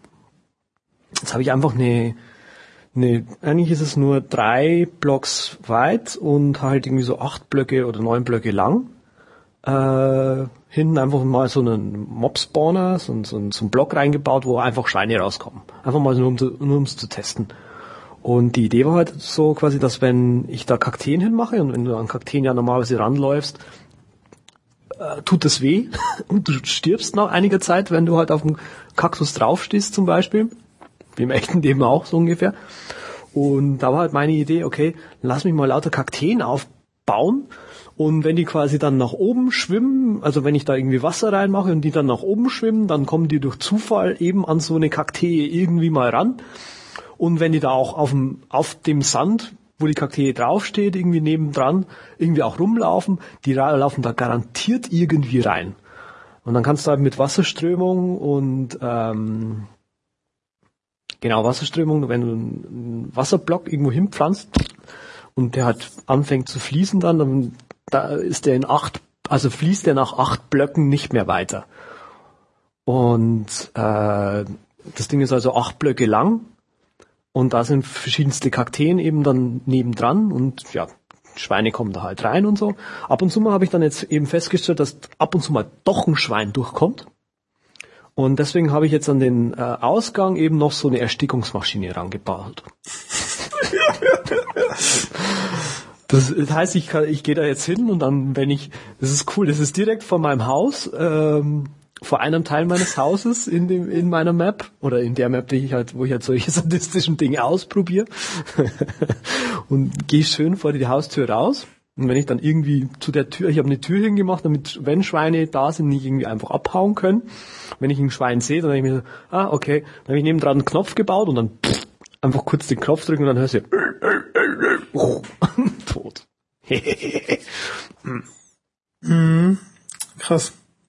[1.20, 2.14] Jetzt habe ich einfach eine,
[2.92, 8.02] Nee, eigentlich ist es nur drei Blocks weit und halt irgendwie so acht Blöcke oder
[8.02, 8.90] neun Blöcke lang.
[9.62, 14.86] Äh, hinten einfach mal so einen Mob-Spawner, so, so, so einen Block reingebaut, wo einfach
[14.86, 15.62] Schweine rauskommen.
[15.82, 17.48] Einfach mal nur um nur ums zu testen.
[18.22, 21.84] Und die Idee war halt so quasi, dass wenn ich da Kakteen hinmache und wenn
[21.84, 23.58] du an Kakteen ja normalerweise ranläufst,
[25.00, 25.88] äh, tut das weh
[26.28, 28.56] und du stirbst nach einiger Zeit, wenn du halt auf dem
[28.94, 30.50] Kaktus draufstehst zum Beispiel.
[31.16, 32.54] Wie im echten Leben auch so ungefähr.
[33.34, 37.48] Und da war halt meine Idee, okay, lass mich mal lauter Kakteen aufbauen
[38.00, 41.70] und wenn die quasi dann nach oben schwimmen, also wenn ich da irgendwie Wasser reinmache
[41.70, 44.88] und die dann nach oben schwimmen, dann kommen die durch Zufall eben an so eine
[44.88, 46.38] Kaktee irgendwie mal ran.
[47.18, 51.20] Und wenn die da auch auf dem, auf dem Sand, wo die Kaktee draufsteht, irgendwie
[51.20, 51.84] nebendran,
[52.16, 55.74] irgendwie auch rumlaufen, die laufen da garantiert irgendwie rein.
[56.46, 59.66] Und dann kannst du halt mit Wasserströmung und ähm,
[61.20, 64.48] genau Wasserströmung, wenn du einen Wasserblock irgendwo hinpflanzt
[65.34, 67.52] und der hat anfängt zu fließen dann, dann
[67.86, 71.66] da ist der in acht, also fließt der nach acht Blöcken nicht mehr weiter.
[72.84, 74.44] Und äh,
[74.96, 76.40] das Ding ist also acht Blöcke lang
[77.32, 80.88] und da sind verschiedenste Kakteen eben dann nebendran und ja,
[81.36, 82.74] Schweine kommen da halt rein und so.
[83.08, 85.70] Ab und zu mal habe ich dann jetzt eben festgestellt, dass ab und zu mal
[85.84, 87.06] doch ein Schwein durchkommt.
[88.14, 92.64] Und deswegen habe ich jetzt an den äh, Ausgang eben noch so eine Erstickungsmaschine rangebaut.
[96.08, 98.70] Das heißt, ich, kann, ich gehe da jetzt hin und dann, wenn ich,
[99.00, 101.66] das ist cool, das ist direkt vor meinem Haus, ähm,
[102.02, 105.56] vor einem Teil meines Hauses in dem in meiner Map oder in der Map, die
[105.56, 108.06] ich halt, wo ich halt solche sadistischen Dinge ausprobiere
[109.68, 111.66] und gehe schön vor die Haustür raus.
[111.96, 115.02] Und wenn ich dann irgendwie zu der Tür, ich habe eine Tür hingemacht, damit, wenn
[115.02, 117.24] Schweine da sind, nicht irgendwie einfach abhauen können.
[117.78, 120.24] Wenn ich ein Schwein sehe, dann denke ich mir so, ah, okay, dann habe ich
[120.24, 121.86] neben dran einen Knopf gebaut und dann pff,
[122.22, 123.60] einfach kurz den Knopf drücken und dann hörst du
[125.86, 126.26] tot.
[129.00, 129.58] mhm.
[130.18, 130.52] Krass.